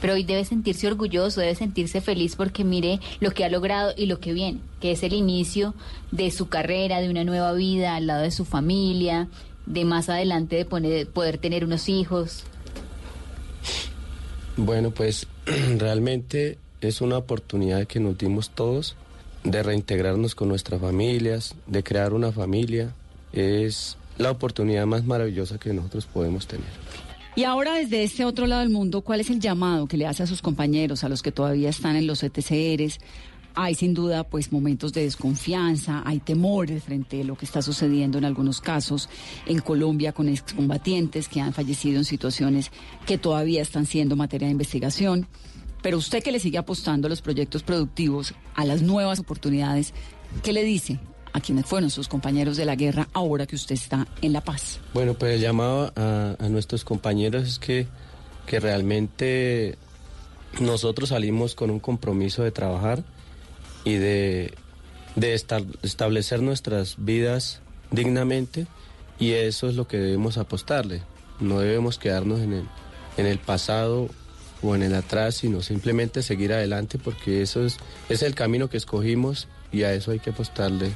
[0.00, 4.06] pero hoy debe sentirse orgulloso, debe sentirse feliz porque mire lo que ha logrado y
[4.06, 5.74] lo que viene, que es el inicio
[6.10, 9.28] de su carrera, de una nueva vida al lado de su familia,
[9.66, 12.44] de más adelante de poder tener unos hijos.
[14.56, 15.26] Bueno, pues
[15.78, 18.96] realmente es una oportunidad que nos dimos todos
[19.44, 22.92] de reintegrarnos con nuestras familias, de crear una familia.
[23.32, 26.85] Es la oportunidad más maravillosa que nosotros podemos tener.
[27.36, 30.22] Y ahora desde este otro lado del mundo, ¿cuál es el llamado que le hace
[30.22, 32.98] a sus compañeros, a los que todavía están en los ETCRs?
[33.54, 38.16] Hay sin duda pues momentos de desconfianza, hay temores frente a lo que está sucediendo
[38.16, 39.10] en algunos casos
[39.44, 42.70] en Colombia con excombatientes que han fallecido en situaciones
[43.04, 45.26] que todavía están siendo materia de investigación.
[45.82, 49.92] Pero usted que le sigue apostando a los proyectos productivos, a las nuevas oportunidades,
[50.42, 50.98] ¿qué le dice
[51.36, 54.80] a quienes fueron sus compañeros de la guerra ahora que usted está en La Paz?
[54.94, 57.86] Bueno, pues el llamado a, nuestros compañeros es que,
[58.46, 59.76] que realmente
[60.60, 63.04] nosotros salimos con un compromiso de trabajar
[63.84, 64.54] y de,
[65.14, 68.66] de establecer nuestras vidas dignamente
[69.18, 71.02] y eso es lo que debemos apostarle.
[71.38, 72.64] No debemos quedarnos en el,
[73.18, 74.08] en el pasado
[74.62, 77.76] o en el atrás, sino simplemente seguir adelante porque eso es,
[78.08, 80.92] es el camino que escogimos y a eso hay que apostarle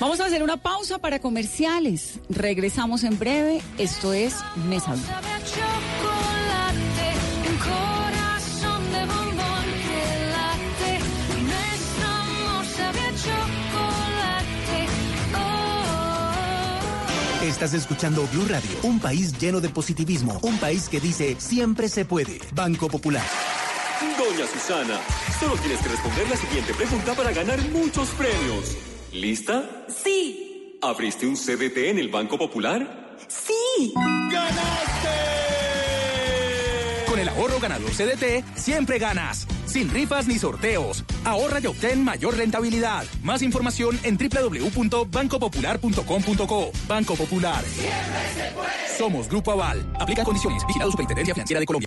[0.00, 2.20] Vamos a hacer una pausa para comerciales.
[2.28, 3.60] Regresamos en breve.
[3.78, 4.34] Esto es
[4.68, 4.94] Mesa
[17.46, 22.04] Estás escuchando Blue Radio, un país lleno de positivismo, un país que dice siempre se
[22.04, 22.40] puede.
[22.52, 23.24] Banco Popular.
[24.18, 25.00] Doña Susana,
[25.38, 28.76] solo tienes que responder la siguiente pregunta para ganar muchos premios.
[29.20, 29.86] ¿Lista?
[29.88, 30.78] Sí.
[30.82, 33.16] ¿Abriste un CDT en el Banco Popular?
[33.28, 33.94] Sí.
[33.94, 35.08] ¡Ganaste!
[37.08, 39.46] Con el ahorro ganador CDT, siempre ganas.
[39.64, 41.02] Sin rifas ni sorteos.
[41.24, 43.06] Ahorra y obtén mayor rentabilidad.
[43.22, 46.72] Más información en www.bancopopular.com.co.
[46.86, 47.64] Banco Popular.
[47.64, 48.68] Siempre se puede.
[48.98, 49.90] Somos Grupo Aval.
[49.98, 50.62] Aplica condiciones.
[50.66, 51.86] Vigilado Superintendencia Financiera de Colombia.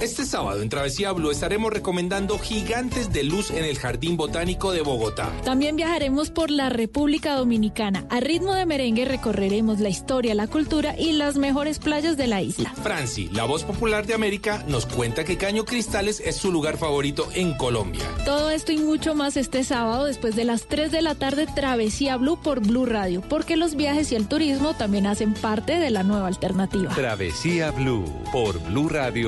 [0.00, 4.80] Este sábado en Travesía Blue estaremos recomendando Gigantes de Luz en el Jardín Botánico de
[4.80, 5.32] Bogotá.
[5.44, 8.06] También viajaremos por la República Dominicana.
[8.08, 12.42] A ritmo de merengue recorreremos la historia, la cultura y las mejores playas de la
[12.42, 12.72] isla.
[12.80, 17.28] Franci, la voz popular de América, nos cuenta que Caño Cristales es su lugar favorito
[17.34, 18.04] en Colombia.
[18.24, 22.16] Todo esto y mucho más este sábado después de las 3 de la tarde Travesía
[22.16, 26.04] Blue por Blue Radio, porque los viajes y el turismo también hacen parte de la
[26.04, 26.94] nueva alternativa.
[26.94, 29.27] Travesía Blue por Blue Radio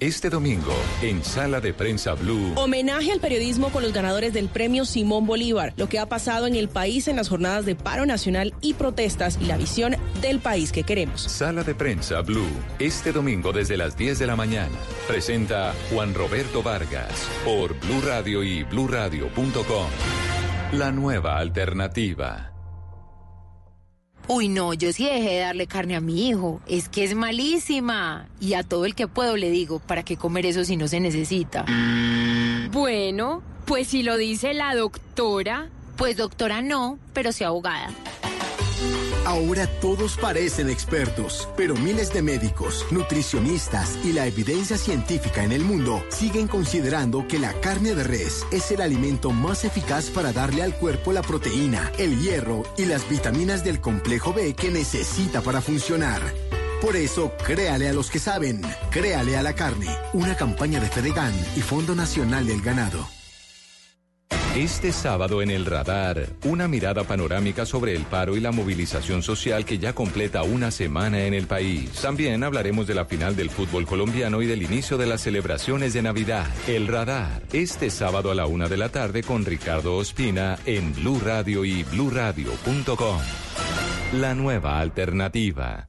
[0.00, 2.54] Este domingo, en Sala de Prensa Blue.
[2.56, 6.56] Homenaje al periodismo con los ganadores del premio Simón Bolívar, lo que ha pasado en
[6.56, 10.72] el país en las jornadas de paro nacional y protestas y la visión del país
[10.72, 11.22] que queremos.
[11.22, 14.74] Sala de Prensa Blue, este domingo desde las 10 de la mañana.
[15.06, 19.86] Presenta Juan Roberto Vargas por Blue Radio y bluradio.com.
[20.72, 22.53] La nueva alternativa.
[24.26, 26.60] Uy, no, yo sí dejé de darle carne a mi hijo.
[26.66, 28.26] Es que es malísima.
[28.40, 31.00] Y a todo el que puedo le digo, ¿para qué comer eso si no se
[31.00, 31.66] necesita?
[32.72, 35.68] Bueno, pues si lo dice la doctora.
[35.96, 37.90] Pues doctora no, pero sí abogada.
[39.24, 45.64] Ahora todos parecen expertos, pero miles de médicos, nutricionistas y la evidencia científica en el
[45.64, 50.62] mundo siguen considerando que la carne de res es el alimento más eficaz para darle
[50.62, 55.62] al cuerpo la proteína, el hierro y las vitaminas del complejo B que necesita para
[55.62, 56.20] funcionar.
[56.82, 58.60] Por eso, créale a los que saben,
[58.90, 59.88] créale a la carne.
[60.12, 63.08] Una campaña de Fedegan y Fondo Nacional del Ganado.
[64.56, 69.64] Este sábado en el radar, una mirada panorámica sobre el paro y la movilización social
[69.64, 71.90] que ya completa una semana en el país.
[72.00, 76.02] También hablaremos de la final del fútbol colombiano y del inicio de las celebraciones de
[76.02, 76.46] Navidad.
[76.68, 81.18] El radar, este sábado a la una de la tarde con Ricardo Ospina en Blue
[81.18, 83.18] Radio y bluradio.com.
[84.12, 85.88] La nueva alternativa.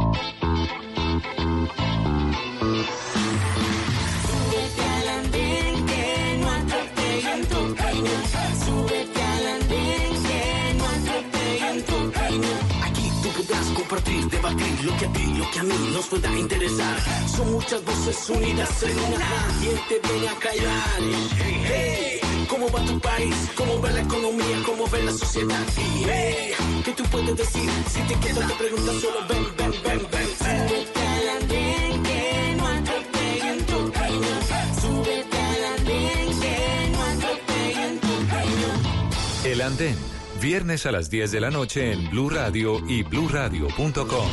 [13.91, 16.97] Compartir, debatir lo que a ti, lo que a mí nos pueda interesar.
[17.35, 19.27] Son muchas voces unidas en una.
[19.59, 20.99] ¿Quién te viene a callar?
[21.67, 23.35] Hey, ¿Cómo va tu país?
[23.55, 24.63] ¿Cómo va la economía?
[24.65, 25.65] ¿Cómo va la sociedad?
[26.07, 26.53] Hey,
[26.85, 27.69] ¿qué tú puedes decir?
[27.89, 30.27] Si te quedas te preguntas solo ven, ven, ven, ven.
[30.39, 34.35] Súbete al andén que no atropellen tu peña.
[34.81, 35.41] Súbete
[35.75, 36.55] andén que
[36.93, 38.07] no atropellen tu.
[39.49, 39.97] El Andén,
[40.41, 44.29] viernes a las 10 de la noche en Blue Radio y bluradio.com.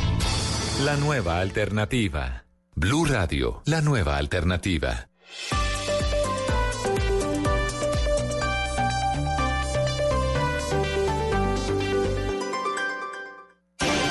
[0.84, 2.44] La nueva alternativa.
[2.74, 5.07] Blue Radio, la nueva alternativa.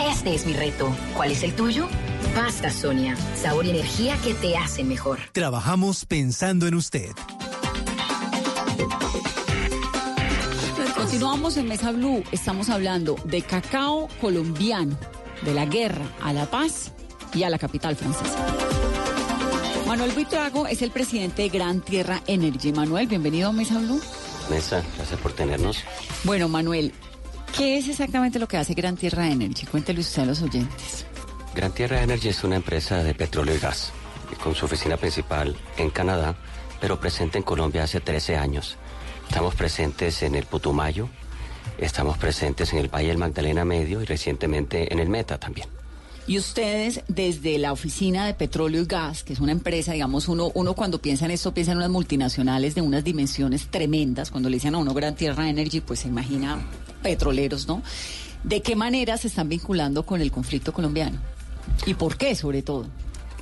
[0.00, 0.94] Este es mi reto.
[1.14, 1.88] ¿Cuál es el tuyo?
[2.34, 5.18] Pasta Sonia, sabor y energía que te hacen mejor.
[5.32, 7.10] Trabajamos pensando en usted.
[10.96, 12.22] Continuamos en Mesa Blue.
[12.30, 14.96] Estamos hablando de cacao colombiano,
[15.42, 16.92] de la guerra a la paz
[17.34, 18.38] y a la capital francesa.
[19.86, 22.72] Manuel Buitrago es el presidente de Gran Tierra Energy.
[22.72, 24.00] Manuel, bienvenido a Mesa Blue.
[24.50, 25.82] Mesa, gracias por tenernos.
[26.24, 26.92] Bueno, Manuel,
[27.56, 29.66] ¿qué es exactamente lo que hace Gran Tierra Energy?
[29.66, 31.06] Cuéntele usted a los oyentes.
[31.54, 33.92] Gran Tierra Energy es una empresa de petróleo y gas,
[34.42, 36.36] con su oficina principal en Canadá,
[36.80, 38.76] pero presente en Colombia hace 13 años.
[39.28, 41.08] Estamos presentes en el Putumayo,
[41.78, 45.77] estamos presentes en el Valle del Magdalena Medio y recientemente en el Meta también.
[46.28, 50.52] Y ustedes, desde la oficina de petróleo y gas, que es una empresa, digamos, uno,
[50.52, 54.30] uno cuando piensa en esto, piensa en unas multinacionales de unas dimensiones tremendas.
[54.30, 56.60] Cuando le dicen a uno Gran Tierra Energy, pues se imagina
[57.02, 57.82] petroleros, ¿no?
[58.44, 61.18] ¿De qué manera se están vinculando con el conflicto colombiano?
[61.86, 62.84] ¿Y por qué, sobre todo?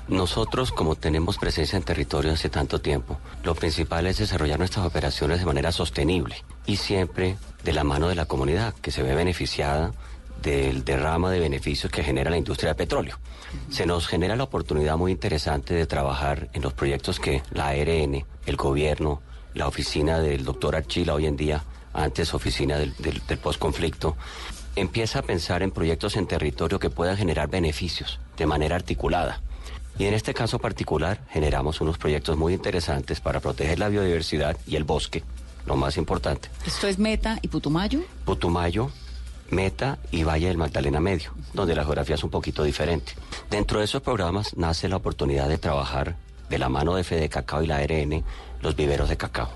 [0.07, 5.41] Nosotros, como tenemos presencia en territorio hace tanto tiempo, lo principal es desarrollar nuestras operaciones
[5.41, 9.91] de manera sostenible y siempre de la mano de la comunidad, que se ve beneficiada
[10.43, 13.19] del derrama de beneficios que genera la industria de petróleo.
[13.71, 18.25] Se nos genera la oportunidad muy interesante de trabajar en los proyectos que la ARN,
[18.47, 19.23] el gobierno,
[19.55, 24.17] la oficina del doctor Archila hoy en día, antes oficina del, del, del postconflicto,
[24.77, 29.41] empieza a pensar en proyectos en territorio que puedan generar beneficios de manera articulada.
[29.99, 34.77] Y en este caso particular generamos unos proyectos muy interesantes para proteger la biodiversidad y
[34.77, 35.23] el bosque,
[35.65, 36.51] lo más importante.
[36.67, 38.01] Esto es Meta y Putumayo.
[38.27, 38.91] Putumayo,
[39.51, 43.13] Meta y Valle del Magdalena Medio, donde la geografía es un poquito diferente.
[43.51, 46.17] Dentro de esos programas nace la oportunidad de trabajar
[46.49, 48.25] de la mano de Fede Cacao y la ARN
[48.63, 49.51] los viveros de cacao.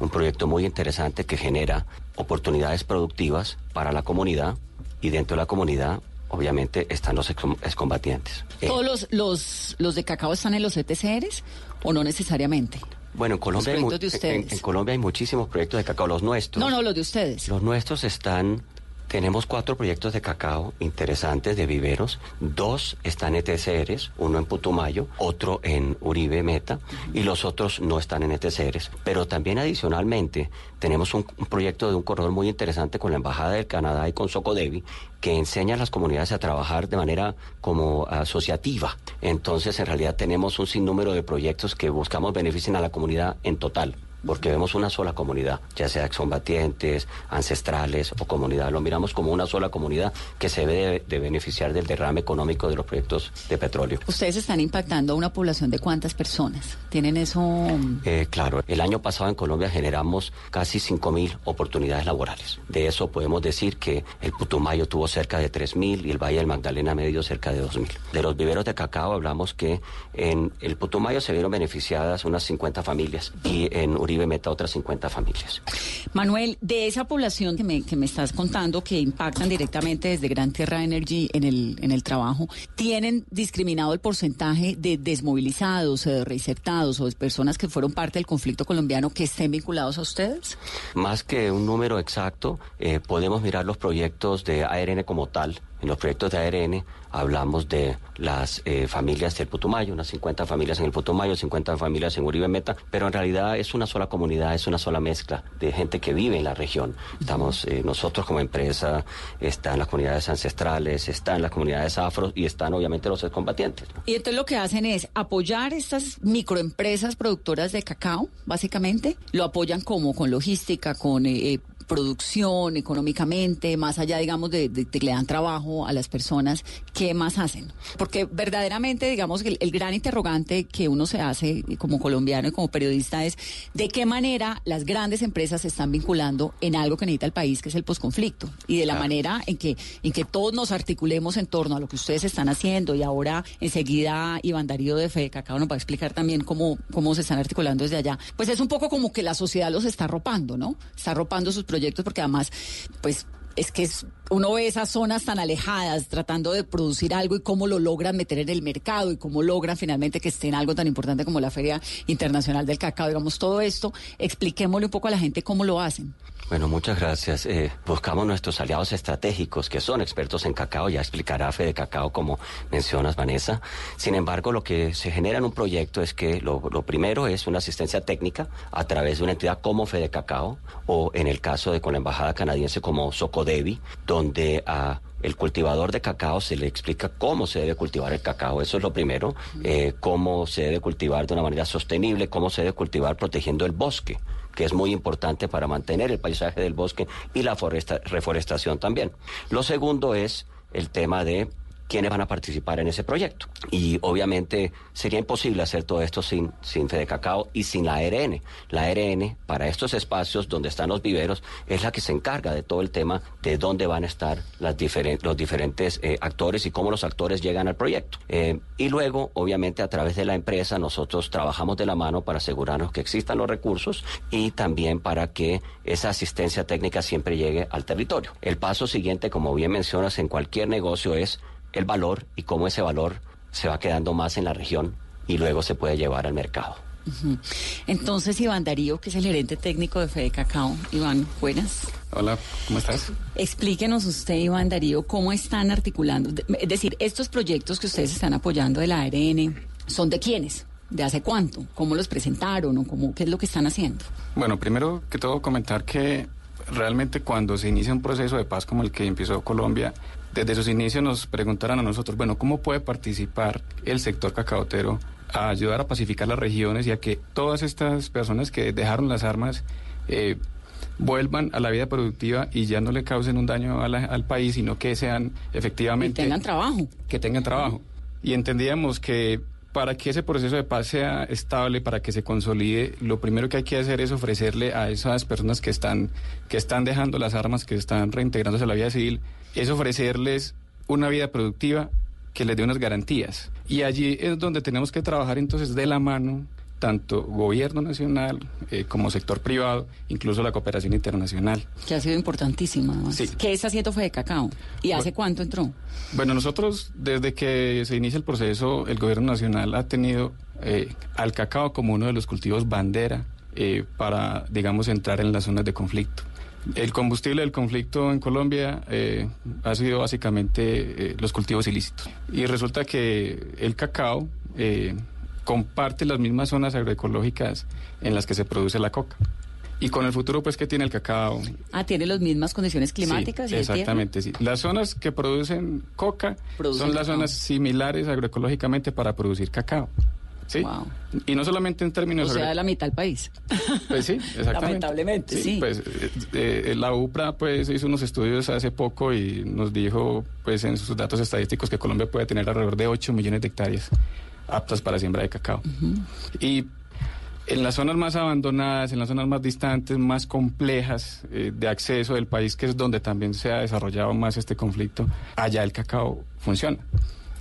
[0.00, 1.86] Un proyecto muy interesante que genera
[2.16, 4.56] oportunidades productivas para la comunidad
[5.00, 8.44] y dentro de la comunidad obviamente están los excom- excombatientes.
[8.60, 11.44] Eh, ¿Todos los, los, los de cacao están en los ETCRs
[11.84, 12.80] o no necesariamente?
[13.14, 16.62] bueno, en Colombia, hay, de en Colombia hay muchísimos proyectos de cacao, los nuestros.
[16.62, 17.48] No, no, los de ustedes.
[17.48, 18.62] Los nuestros están,
[19.08, 25.06] tenemos cuatro proyectos de cacao interesantes de viveros, dos están en ETCRs, uno en Putumayo,
[25.18, 26.80] otro en Uribe Meta
[27.14, 28.90] y los otros no están en ETCRs.
[29.04, 33.52] Pero también adicionalmente tenemos un, un proyecto de un corredor muy interesante con la Embajada
[33.52, 34.84] del Canadá y con Socodevi
[35.20, 38.96] que enseña a las comunidades a trabajar de manera como asociativa.
[39.22, 43.56] Entonces, en realidad tenemos un sinnúmero de proyectos que buscamos beneficien a la comunidad en
[43.56, 48.70] total porque vemos una sola comunidad, ya sea excombatientes, ancestrales o comunidad.
[48.70, 52.76] Lo miramos como una sola comunidad que se debe de, beneficiar del derrame económico de
[52.76, 54.00] los proyectos de petróleo.
[54.06, 56.76] Ustedes están impactando a una población de cuántas personas.
[56.88, 57.66] ¿Tienen eso?
[58.04, 62.58] Eh, claro, el año pasado en Colombia generamos casi 5.000 oportunidades laborales.
[62.68, 66.46] De eso podemos decir que el Putumayo tuvo cerca de 3.000 y el Valle del
[66.46, 67.88] Magdalena Medio cerca de 2.000.
[68.12, 69.80] De los viveros de cacao hablamos que
[70.14, 75.10] en el Putumayo se vieron beneficiadas unas 50 familias y en Uribe Meta otras 50
[75.10, 75.62] familias.
[76.12, 80.52] Manuel, de esa población que me, que me estás contando que impactan directamente desde Gran
[80.52, 86.24] Tierra Energy en el, en el trabajo, ¿tienen discriminado el porcentaje de desmovilizados o de
[86.24, 90.56] reinsertados o de personas que fueron parte del conflicto colombiano que estén vinculados a ustedes?
[90.94, 95.60] Más que un número exacto, eh, podemos mirar los proyectos de ARN como tal.
[95.80, 100.78] En los proyectos de ARN hablamos de las eh, familias del Putumayo, unas 50 familias
[100.78, 104.54] en el Putumayo, 50 familias en Uribe Meta, pero en realidad es una sola comunidad,
[104.54, 106.94] es una sola mezcla de gente que vive en la región.
[107.20, 109.04] Estamos eh, nosotros como empresa,
[109.40, 113.88] están las comunidades ancestrales, están las comunidades afro y están obviamente los excombatientes.
[114.06, 119.16] Y entonces lo que hacen es apoyar estas microempresas productoras de cacao, básicamente.
[119.32, 124.86] Lo apoyan como con logística, con eh, producción, económicamente, más allá, digamos, de, de- de
[124.86, 126.64] que le dan trabajo a las personas.
[126.92, 127.72] ¿Qué más hacen?
[127.98, 132.68] Porque verdaderamente, digamos, el, el gran interrogante que uno se hace como colombiano y como
[132.68, 133.36] periodista es
[133.74, 137.62] de qué manera las grandes empresas se están vinculando en algo que necesita el país,
[137.62, 138.48] que es el posconflicto.
[138.66, 141.88] Y de la manera en que, en que todos nos articulemos en torno a lo
[141.88, 145.76] que ustedes están haciendo y ahora enseguida Iván Darío de Fede Cacao nos va a
[145.76, 148.18] explicar también cómo, cómo se están articulando desde allá.
[148.36, 150.76] Pues es un poco como que la sociedad los está arropando, ¿no?
[150.96, 152.50] Está arropando sus proyectos porque además,
[153.00, 157.40] pues es que es- uno ve esas zonas tan alejadas tratando de producir algo y
[157.40, 160.74] cómo lo logran meter en el mercado y cómo logran finalmente que esté en algo
[160.74, 163.08] tan importante como la Feria Internacional del Cacao.
[163.08, 166.14] Digamos, todo esto, expliquémosle un poco a la gente cómo lo hacen.
[166.48, 167.44] Bueno, muchas gracias.
[167.46, 172.38] Eh, buscamos nuestros aliados estratégicos que son expertos en cacao, ya explicará Fede Cacao como
[172.70, 173.60] mencionas, Vanessa.
[173.96, 177.58] Sin embargo, lo que se genera en un proyecto es que lo, primero es una
[177.58, 180.56] asistencia técnica a través de una entidad como Fede Cacao
[180.86, 183.80] o en el caso de con la embajada canadiense como Socodevi,
[184.66, 188.76] a el cultivador de cacao se le explica cómo se debe cultivar el cacao, eso
[188.76, 192.72] es lo primero, eh, cómo se debe cultivar de una manera sostenible, cómo se debe
[192.74, 194.18] cultivar protegiendo el bosque
[194.54, 199.12] que es muy importante para mantener el paisaje del bosque y la foresta- reforestación también.
[199.50, 201.48] Lo segundo es el tema de
[201.88, 203.46] quiénes van a participar en ese proyecto.
[203.70, 208.40] Y obviamente sería imposible hacer todo esto sin, sin Fede Cacao y sin la ARN.
[208.70, 212.62] La ARN, para estos espacios donde están los viveros, es la que se encarga de
[212.62, 216.70] todo el tema de dónde van a estar las diferen- los diferentes eh, actores y
[216.70, 218.18] cómo los actores llegan al proyecto.
[218.28, 222.38] Eh, y luego, obviamente, a través de la empresa, nosotros trabajamos de la mano para
[222.38, 227.84] asegurarnos que existan los recursos y también para que esa asistencia técnica siempre llegue al
[227.84, 228.32] territorio.
[228.42, 231.40] El paso siguiente, como bien mencionas, en cualquier negocio es
[231.76, 233.20] el valor y cómo ese valor
[233.50, 234.96] se va quedando más en la región
[235.26, 236.76] y luego se puede llevar al mercado.
[237.86, 240.76] Entonces, Iván Darío, que es el gerente técnico de Fede Cacao.
[240.90, 241.86] Iván, buenas.
[242.10, 243.12] Hola, ¿cómo estás?
[243.36, 246.30] Explíquenos usted, Iván Darío, cómo están articulando.
[246.58, 249.54] Es decir, estos proyectos que ustedes están apoyando de la ARN,
[249.86, 250.66] ¿son de quiénes?
[250.90, 251.66] ¿De hace cuánto?
[251.74, 254.04] ¿Cómo los presentaron o cómo, qué es lo que están haciendo?
[254.34, 256.28] Bueno, primero que todo comentar que
[256.72, 259.94] realmente cuando se inicia un proceso de paz como el que empezó Colombia,
[260.34, 264.98] desde sus inicios nos preguntaron a nosotros, bueno, ¿cómo puede participar el sector cacaotero
[265.32, 269.24] a ayudar a pacificar las regiones y a que todas estas personas que dejaron las
[269.24, 269.64] armas
[270.08, 270.36] eh,
[270.98, 274.24] vuelvan a la vida productiva y ya no le causen un daño a la- al
[274.24, 276.16] país, sino que sean efectivamente...
[276.22, 276.88] Que tengan trabajo.
[277.08, 277.80] Que tengan trabajo.
[278.22, 279.40] Y entendíamos que
[279.76, 283.58] para que ese proceso de paz sea estable, para que se consolide, lo primero que
[283.58, 286.08] hay que hacer es ofrecerle a esas personas que están,
[286.48, 289.20] que están dejando las armas, que están reintegrándose a la vida civil,
[289.54, 290.54] es ofrecerles
[290.86, 291.90] una vida productiva
[292.32, 293.50] que les dé unas garantías.
[293.68, 296.46] Y allí es donde tenemos que trabajar entonces de la mano
[296.78, 298.38] tanto gobierno nacional
[298.70, 301.64] eh, como sector privado, incluso la cooperación internacional.
[301.86, 303.12] Que ha sido importantísima.
[303.12, 303.28] Sí.
[303.38, 304.50] ¿Qué está haciendo Fede Cacao?
[304.82, 305.72] ¿Y hace cuánto entró?
[306.12, 311.32] Bueno, nosotros desde que se inicia el proceso, el gobierno nacional ha tenido eh, al
[311.32, 313.24] cacao como uno de los cultivos bandera
[313.54, 316.22] eh, para, digamos, entrar en las zonas de conflicto.
[316.74, 319.28] El combustible del conflicto en Colombia eh,
[319.62, 322.08] ha sido básicamente eh, los cultivos ilícitos.
[322.32, 324.96] Y resulta que el cacao eh,
[325.46, 327.66] comparte las mismas zonas agroecológicas
[328.02, 329.16] en las que se produce la coca.
[329.78, 331.40] Y con el futuro, pues, que tiene el cacao?
[331.70, 334.32] Ah, tiene las mismas condiciones climáticas Sí, y exactamente, sí.
[334.40, 337.14] Las zonas que producen coca Producen son las cacao.
[337.14, 339.88] zonas similares agroecológicamente para producir cacao.
[340.48, 340.64] ¿Sí?
[341.26, 343.30] Y no solamente en términos O sea, de la mitad del país.
[343.88, 344.60] Pues sí, exactamente.
[344.60, 345.56] Lamentablemente, sí.
[345.58, 346.10] Pues eh,
[346.68, 350.96] eh, la UPRA pues hizo unos estudios hace poco y nos dijo pues en sus
[350.96, 353.90] datos estadísticos que Colombia puede tener alrededor de 8 millones de hectáreas
[354.48, 355.60] aptas para siembra de cacao.
[356.40, 356.64] Y
[357.46, 362.14] en las zonas más abandonadas, en las zonas más distantes, más complejas eh, de acceso
[362.14, 366.24] del país, que es donde también se ha desarrollado más este conflicto, allá el cacao
[366.38, 366.78] funciona.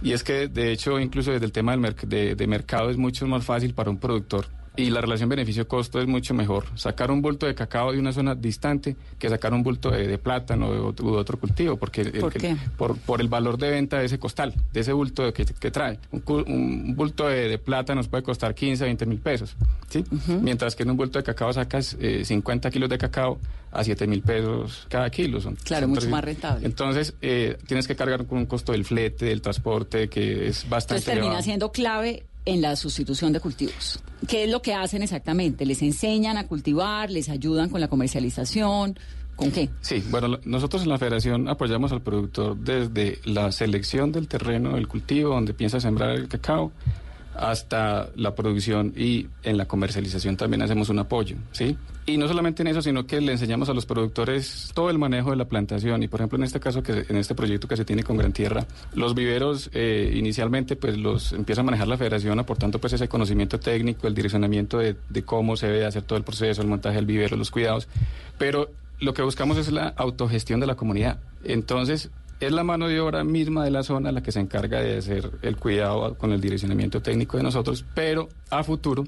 [0.02, 2.98] Y es que, de hecho, incluso desde el tema del merc- de, de mercado es
[2.98, 4.46] mucho más fácil para un productor
[4.78, 6.66] y la relación beneficio-costo es mucho mejor.
[6.76, 10.18] Sacar un bulto de cacao de una zona distante que sacar un bulto de, de
[10.18, 12.56] plátano o de, de otro cultivo, porque el- ¿Por el- qué?
[12.78, 16.00] por, por el valor de venta de ese costal, de ese bulto que, que trae.
[16.12, 19.56] Un, un bulto de, de plata nos puede costar 15, 20 mil pesos,
[19.90, 20.04] ¿sí?
[20.42, 23.40] Mientras que en un bulto de cacao sacas eh, 50 kilos de cacao
[23.72, 25.42] a 7 mil pesos cada kilo.
[25.42, 26.66] Son, Claro, son mucho más rentable.
[26.66, 30.96] Entonces, eh, tienes que cargar con un costo del flete, del transporte, que es bastante
[30.96, 31.44] Entonces termina elevado.
[31.44, 34.00] siendo clave en la sustitución de cultivos.
[34.28, 35.66] ¿Qué es lo que hacen exactamente?
[35.66, 37.10] ¿Les enseñan a cultivar?
[37.10, 38.98] ¿Les ayudan con la comercialización?
[39.36, 39.70] ¿Con qué?
[39.82, 44.88] Sí, bueno, nosotros en la federación apoyamos al productor desde la selección del terreno, del
[44.88, 46.72] cultivo, donde piensa sembrar el cacao,
[47.36, 51.76] hasta la producción y en la comercialización también hacemos un apoyo, ¿sí?
[52.08, 55.32] Y no solamente en eso, sino que le enseñamos a los productores todo el manejo
[55.32, 57.84] de la plantación y por ejemplo en este caso, que en este proyecto que se
[57.84, 62.38] tiene con Gran Tierra, los viveros eh, inicialmente pues los empieza a manejar la federación
[62.38, 66.24] aportando pues ese conocimiento técnico, el direccionamiento de, de cómo se debe hacer todo el
[66.24, 67.88] proceso, el montaje del vivero, los cuidados,
[68.38, 71.20] pero lo que buscamos es la autogestión de la comunidad.
[71.44, 74.98] Entonces, es la mano de obra misma de la zona la que se encarga de
[74.98, 79.06] hacer el cuidado con el direccionamiento técnico de nosotros, pero a futuro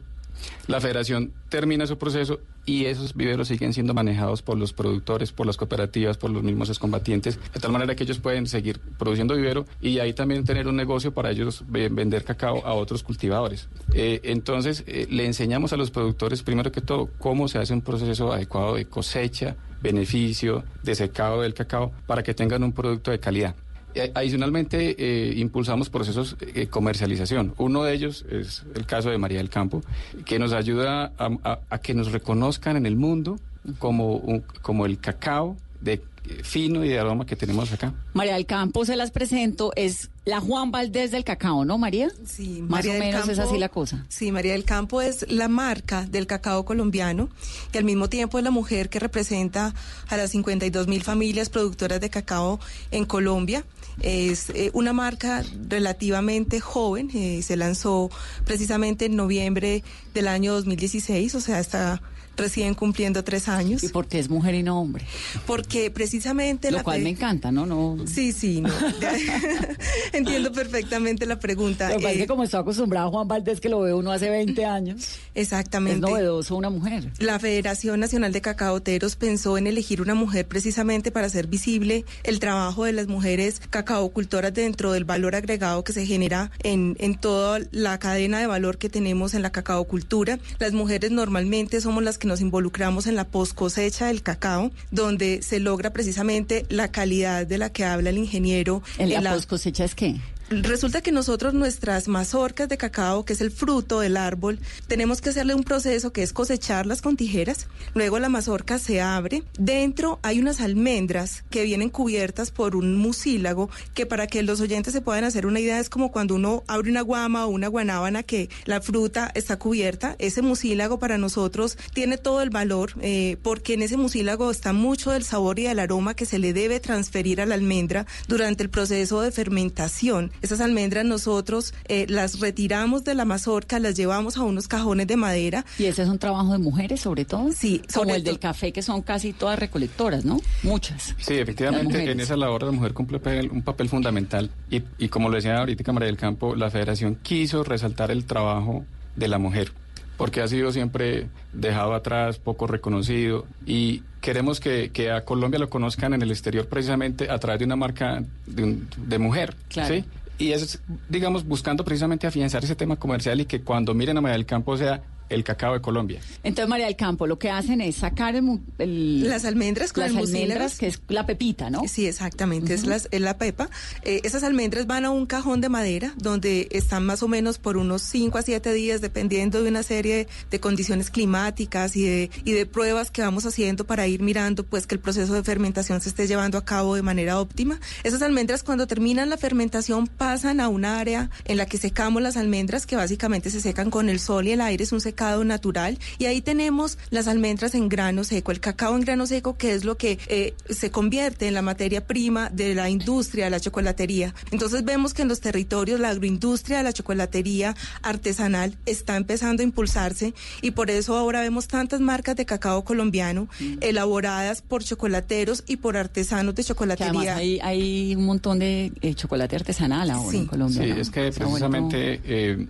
[0.67, 5.47] la federación termina su proceso y esos viveros siguen siendo manejados por los productores, por
[5.47, 9.65] las cooperativas, por los mismos excombatientes, de tal manera que ellos pueden seguir produciendo vivero
[9.79, 13.69] y ahí también tener un negocio para ellos ve- vender cacao a otros cultivadores.
[13.93, 17.81] Eh, entonces, eh, le enseñamos a los productores, primero que todo, cómo se hace un
[17.81, 23.19] proceso adecuado de cosecha, beneficio, de secado del cacao, para que tengan un producto de
[23.19, 23.55] calidad.
[23.97, 27.53] Eh, Adicionalmente, eh, impulsamos procesos de comercialización.
[27.57, 29.81] Uno de ellos es el caso de María del Campo,
[30.25, 33.39] que nos ayuda a, a- a que nos reconozcan en el mundo
[33.79, 37.93] como, un- como el cacao de eh, fino y de aroma que tenemos acá.
[38.13, 42.09] María del Campo, se las presento, es la Juan Valdés del cacao, ¿no, María?
[42.25, 44.05] Sí, Más María o del menos es Campo- así la cosa.
[44.09, 47.30] Sí, María del Campo es la marca del cacao colombiano
[47.73, 49.73] y al mismo tiempo es la mujer que representa
[50.09, 52.59] a las 52 mil familias productoras de cacao
[52.91, 53.63] en Colombia.
[54.01, 58.09] Es eh, una marca relativamente joven, eh, se lanzó
[58.45, 62.01] precisamente en noviembre del año 2016, o sea, está
[62.38, 63.83] recién cumpliendo tres años.
[63.83, 65.05] ¿Y por qué es mujer y no hombre?
[65.45, 67.65] Porque precisamente Lo la cual me encanta, ¿no?
[67.65, 68.69] no Sí, sí, no.
[70.13, 71.89] Entiendo perfectamente la pregunta.
[71.89, 74.11] Lo que pasa es Eh, que como estoy acostumbrado Juan Valdés, que lo ve uno
[74.11, 75.17] hace 20 años.
[75.35, 75.97] Exactamente.
[75.97, 77.11] Es novedoso una mujer.
[77.19, 82.39] La Federación Nacional de Cacaoteros pensó en elegir una mujer precisamente para hacer visible el
[82.39, 87.59] trabajo de las mujeres cacaocultoras dentro del valor agregado que se genera en, en toda
[87.71, 90.39] la cadena de valor que tenemos en la cacaocultura.
[90.59, 95.41] Las mujeres normalmente somos las que nos involucramos en la post cosecha del cacao, donde
[95.41, 98.84] se logra precisamente la calidad de la que habla el ingeniero.
[98.97, 100.17] ¿En la post cosecha es qué?
[100.49, 105.29] Resulta que nosotros nuestras mazorcas de cacao, que es el fruto del árbol, tenemos que
[105.29, 107.67] hacerle un proceso que es cosecharlas con tijeras.
[107.93, 109.43] Luego la mazorca se abre.
[109.59, 114.93] Dentro hay unas almendras que vienen cubiertas por un mucílago que para que los oyentes
[114.93, 118.23] se puedan hacer una idea es como cuando uno abre una guama o una guanábana
[118.23, 120.15] que la fruta está cubierta.
[120.17, 125.11] Ese mucílago para nosotros tiene todo el valor eh, porque en ese mucílago está mucho
[125.11, 128.69] del sabor y del aroma que se le debe transferir a la almendra durante el
[128.69, 130.31] proceso de fermentación.
[130.41, 135.17] Esas almendras nosotros eh, las retiramos de la mazorca, las llevamos a unos cajones de
[135.17, 135.65] madera.
[135.79, 137.51] Y ese es un trabajo de mujeres sobre todo.
[137.51, 140.39] Sí, como sobre el del café que son casi todas recolectoras, ¿no?
[140.63, 141.15] Muchas.
[141.19, 143.19] Sí, efectivamente, en esa labor la mujer cumple
[143.51, 147.63] un papel fundamental y, y como lo decía ahorita María del Campo, la federación quiso
[147.63, 148.85] resaltar el trabajo
[149.15, 149.71] de la mujer
[150.17, 155.69] porque ha sido siempre dejado atrás, poco reconocido y queremos que, que a Colombia lo
[155.69, 159.55] conozcan en el exterior precisamente a través de una marca de, un- de mujer.
[159.69, 159.93] Claro.
[159.93, 160.03] ¿sí?
[160.38, 160.79] Y es,
[161.09, 164.77] digamos, buscando precisamente afianzar ese tema comercial y que cuando miren a María del Campo
[164.77, 166.19] sea el cacao de Colombia.
[166.43, 170.11] Entonces, María del Campo, lo que hacen es sacar el, el- Las almendras con las
[170.11, 171.82] el almendras, que es la pepita, ¿no?
[171.88, 172.89] Sí, exactamente, es, Ujú.
[172.91, 173.69] las- es la pepa.
[174.03, 177.78] Eh, esas almendras van a un cajón de madera donde están más o menos por
[177.78, 182.51] unos 5 a 7 días, dependiendo de una serie de condiciones climáticas y de, y
[182.53, 186.09] de pruebas que vamos haciendo para ir mirando pues que el proceso de fermentación se
[186.09, 187.80] esté llevando a cabo de manera óptima.
[188.03, 192.38] Esas almendras cuando terminan la fermentación pasan a un área en la que secamos las
[192.38, 195.97] almendras que básicamente se secan con el sol y el aire, es un secado natural
[196.20, 199.84] y ahí tenemos las almendras en grano seco, el cacao en grano seco que es
[199.84, 204.34] lo que eh, se convierte en la materia prima de la industria de la chocolatería.
[204.51, 209.65] Entonces vemos que en los territorios la agroindustria de la chocolatería artesanal está empezando a
[209.65, 213.47] impulsarse y por eso ahora vemos tantas marcas de cacao colombiano
[213.82, 217.36] elaboradas por chocolateros y por artesanos de Que además chocolatería.
[217.36, 220.38] hay, hay un montón de eh, chocolate artesanal ahora Sí.
[220.38, 220.84] en Colombia.
[220.84, 220.95] Sí, ¿no?
[220.97, 222.68] es que precisamente eh,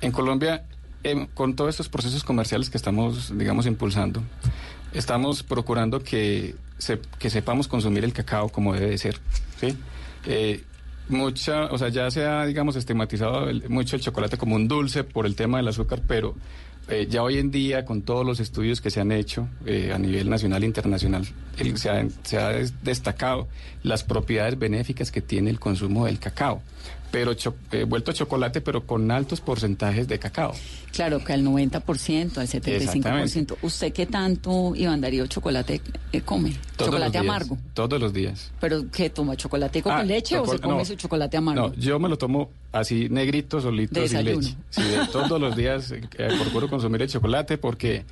[0.00, 0.64] en Colombia,
[1.04, 4.22] em, con todos estos procesos comerciales que estamos, digamos, impulsando,
[4.92, 6.54] estamos procurando que,
[7.18, 9.18] que sepamos consumir el cacao como debe de ser.
[10.26, 10.62] Eh,
[11.08, 15.26] mucha, o sea, ya se ha, digamos, estigmatizado mucho el chocolate como un dulce por
[15.26, 16.34] el tema del azúcar, pero
[16.88, 19.98] eh, ya hoy en día, con todos los estudios que se han hecho eh, a
[19.98, 21.26] nivel nacional e internacional,
[21.76, 23.46] se, ha, se ha des- destacado
[23.82, 26.62] las propiedades benéficas que tiene el consumo del cacao,
[27.10, 30.52] pero cho- eh, vuelto chocolate, pero con altos porcentajes de cacao.
[30.92, 33.56] Claro, que al 90%, al 75%.
[33.62, 35.80] ¿Usted qué tanto, Iván Darío, chocolate
[36.12, 36.56] eh, come?
[36.76, 37.58] Todos chocolate amargo.
[37.74, 38.50] Todos los días.
[38.60, 39.36] ¿Pero qué toma?
[39.36, 40.84] ¿Chocolate con Ah, leche o se come no.
[40.84, 41.68] su chocolate amargo?
[41.68, 44.40] No, yo me lo tomo así negrito, solito, De sin desayuno.
[44.42, 44.56] leche.
[44.70, 48.04] Sí, de todos los días eh, eh, procuro consumir el chocolate porque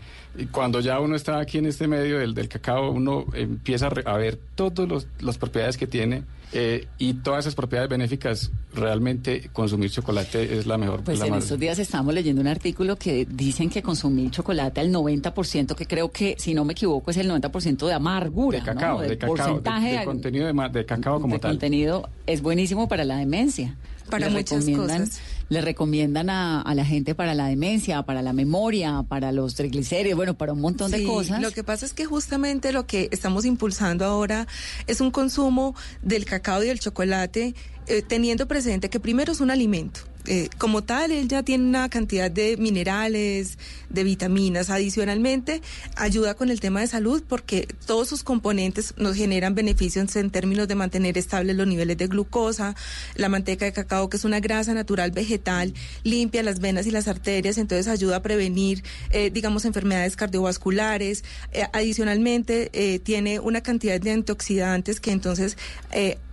[0.51, 4.39] cuando ya uno está aquí en este medio del, del cacao, uno empieza a, ver
[4.55, 8.51] todas las propiedades que tiene eh, y todas esas propiedades benéficas.
[8.75, 11.03] Realmente consumir chocolate es la mejor.
[11.03, 14.81] Pues la en más- estos días estamos leyendo un artículo que dicen que consumir chocolate
[14.81, 18.59] al 90%, que creo que, si no me equivoco, es el 90% de amargura.
[18.59, 19.09] de cacao, ¿no?
[19.09, 21.53] de cacao, de- porcentaje de, contenido de, de cacao como de tal.
[21.53, 23.75] contenido es buenísimo para la demencia.
[24.11, 25.21] Para Le muchas recomiendan- cosas.
[25.49, 30.17] Le recomiendan a, a la gente para la demencia, para la memoria, para los triglicéridos,
[30.17, 31.41] bueno, para un montón de cosas.
[31.41, 34.49] Lo que pasa es que justamente lo que estamos impulsando ahora
[34.89, 37.55] es un consumo del cacao y del chocolate,
[37.87, 40.01] eh, teniendo presente que primero es un alimento.
[40.27, 43.59] Eh, como tal, él ya tiene una cantidad de minerales,
[43.91, 44.71] de vitaminas.
[44.71, 45.63] Adicionalmente,
[45.97, 50.69] ayuda con el tema de salud porque todos sus componentes nos generan beneficios en términos
[50.69, 52.75] de mantener estables los niveles de glucosa.
[53.15, 57.09] La manteca de cacao, que es una grasa natural vegetal, limpia las venas y las
[57.09, 61.25] arterias, entonces ayuda a prevenir, eh, digamos, enfermedades cardiovasculares.
[61.53, 62.71] Eh, adicionalmente,
[63.05, 65.57] tiene una cantidad de antioxidantes que entonces...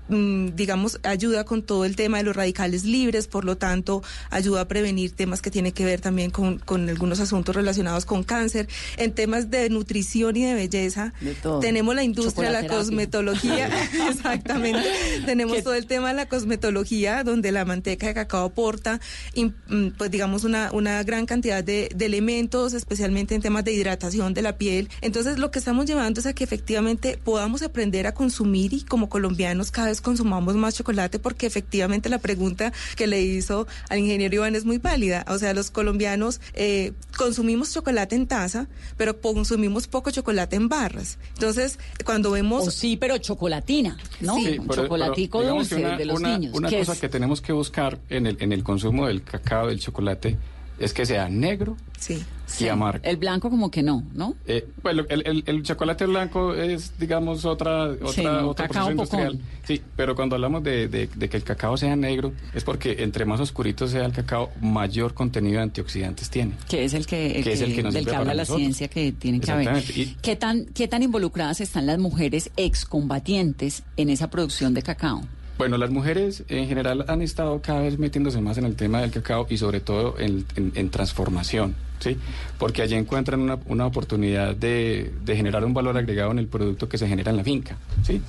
[0.09, 4.61] mm, digamos, ayuda con todo el tema de los radicales libres, por lo tanto, ayuda
[4.61, 8.67] a prevenir temas que tienen que ver también con, con algunos asuntos relacionados con cáncer.
[8.97, 13.69] En temas de nutrición y de belleza, De tenemos la industria de la cosmetología,
[14.09, 14.83] exactamente.
[15.25, 18.99] tenemos todo el tema de la cosmetología, donde la manteca de cacao aporta,
[19.35, 24.33] mm, pues digamos, una, una gran cantidad de, de elementos, especialmente en temas de hidratación
[24.33, 24.89] de la piel.
[25.01, 29.09] Entonces, lo que estamos llevando es a que efectivamente podamos aprender a consumir y como
[29.09, 34.35] colombianos cada vez consumamos más chocolate, porque efectivamente la pregunta que le hizo al ingeniero
[34.35, 35.25] Iván es muy válida.
[35.29, 38.67] O sea, los colombianos eh, consumimos chocolate en taza,
[38.97, 41.17] pero consumimos poco chocolate en barras.
[41.35, 42.73] Entonces, cuando vemos...
[42.73, 44.35] Sí, pero chocolatina, ¿no?
[44.35, 46.53] Sí, pero- chocolatico pero dulce una- de los una- niños.
[46.55, 49.79] Una cosa es- que tenemos que buscar en el, en el consumo del cacao, del
[49.79, 50.37] chocolate,
[50.79, 52.23] es que sea negro Sí.
[52.59, 53.03] Y amargo.
[53.03, 54.35] El blanco como que no, ¿no?
[54.47, 58.67] Eh, bueno, el, el- el chocolate blanco es, digamos, otra, otra Sí, no, otro cacao
[58.87, 59.31] proceso industrial.
[59.33, 59.41] pocón.
[59.65, 63.25] Sí, pero cuando hablamos de, de- de que el cacao sea negro, es porque entre
[63.25, 66.53] más oscurito sea el cacao, mayor contenido de antioxidantes tiene.
[66.69, 68.59] Que es el que, el Que es el que nos del que habla la nosotros.
[68.61, 69.77] ciencia que tiene que haber.
[69.95, 75.21] Y- ¿Qué tan, ¿Qué tan involucradas están las mujeres excombatientes en esa producción de cacao?
[75.57, 79.11] Bueno, las mujeres en general han estado cada vez metiéndose más en el tema del
[79.11, 82.17] cacao y sobre todo en, en- transformación, ¿sí?
[82.57, 86.89] Porque allí encuentran una, una oportunidad de, de generar un valor agregado en el producto
[86.89, 88.19] que se genera en la finca, ¿sí?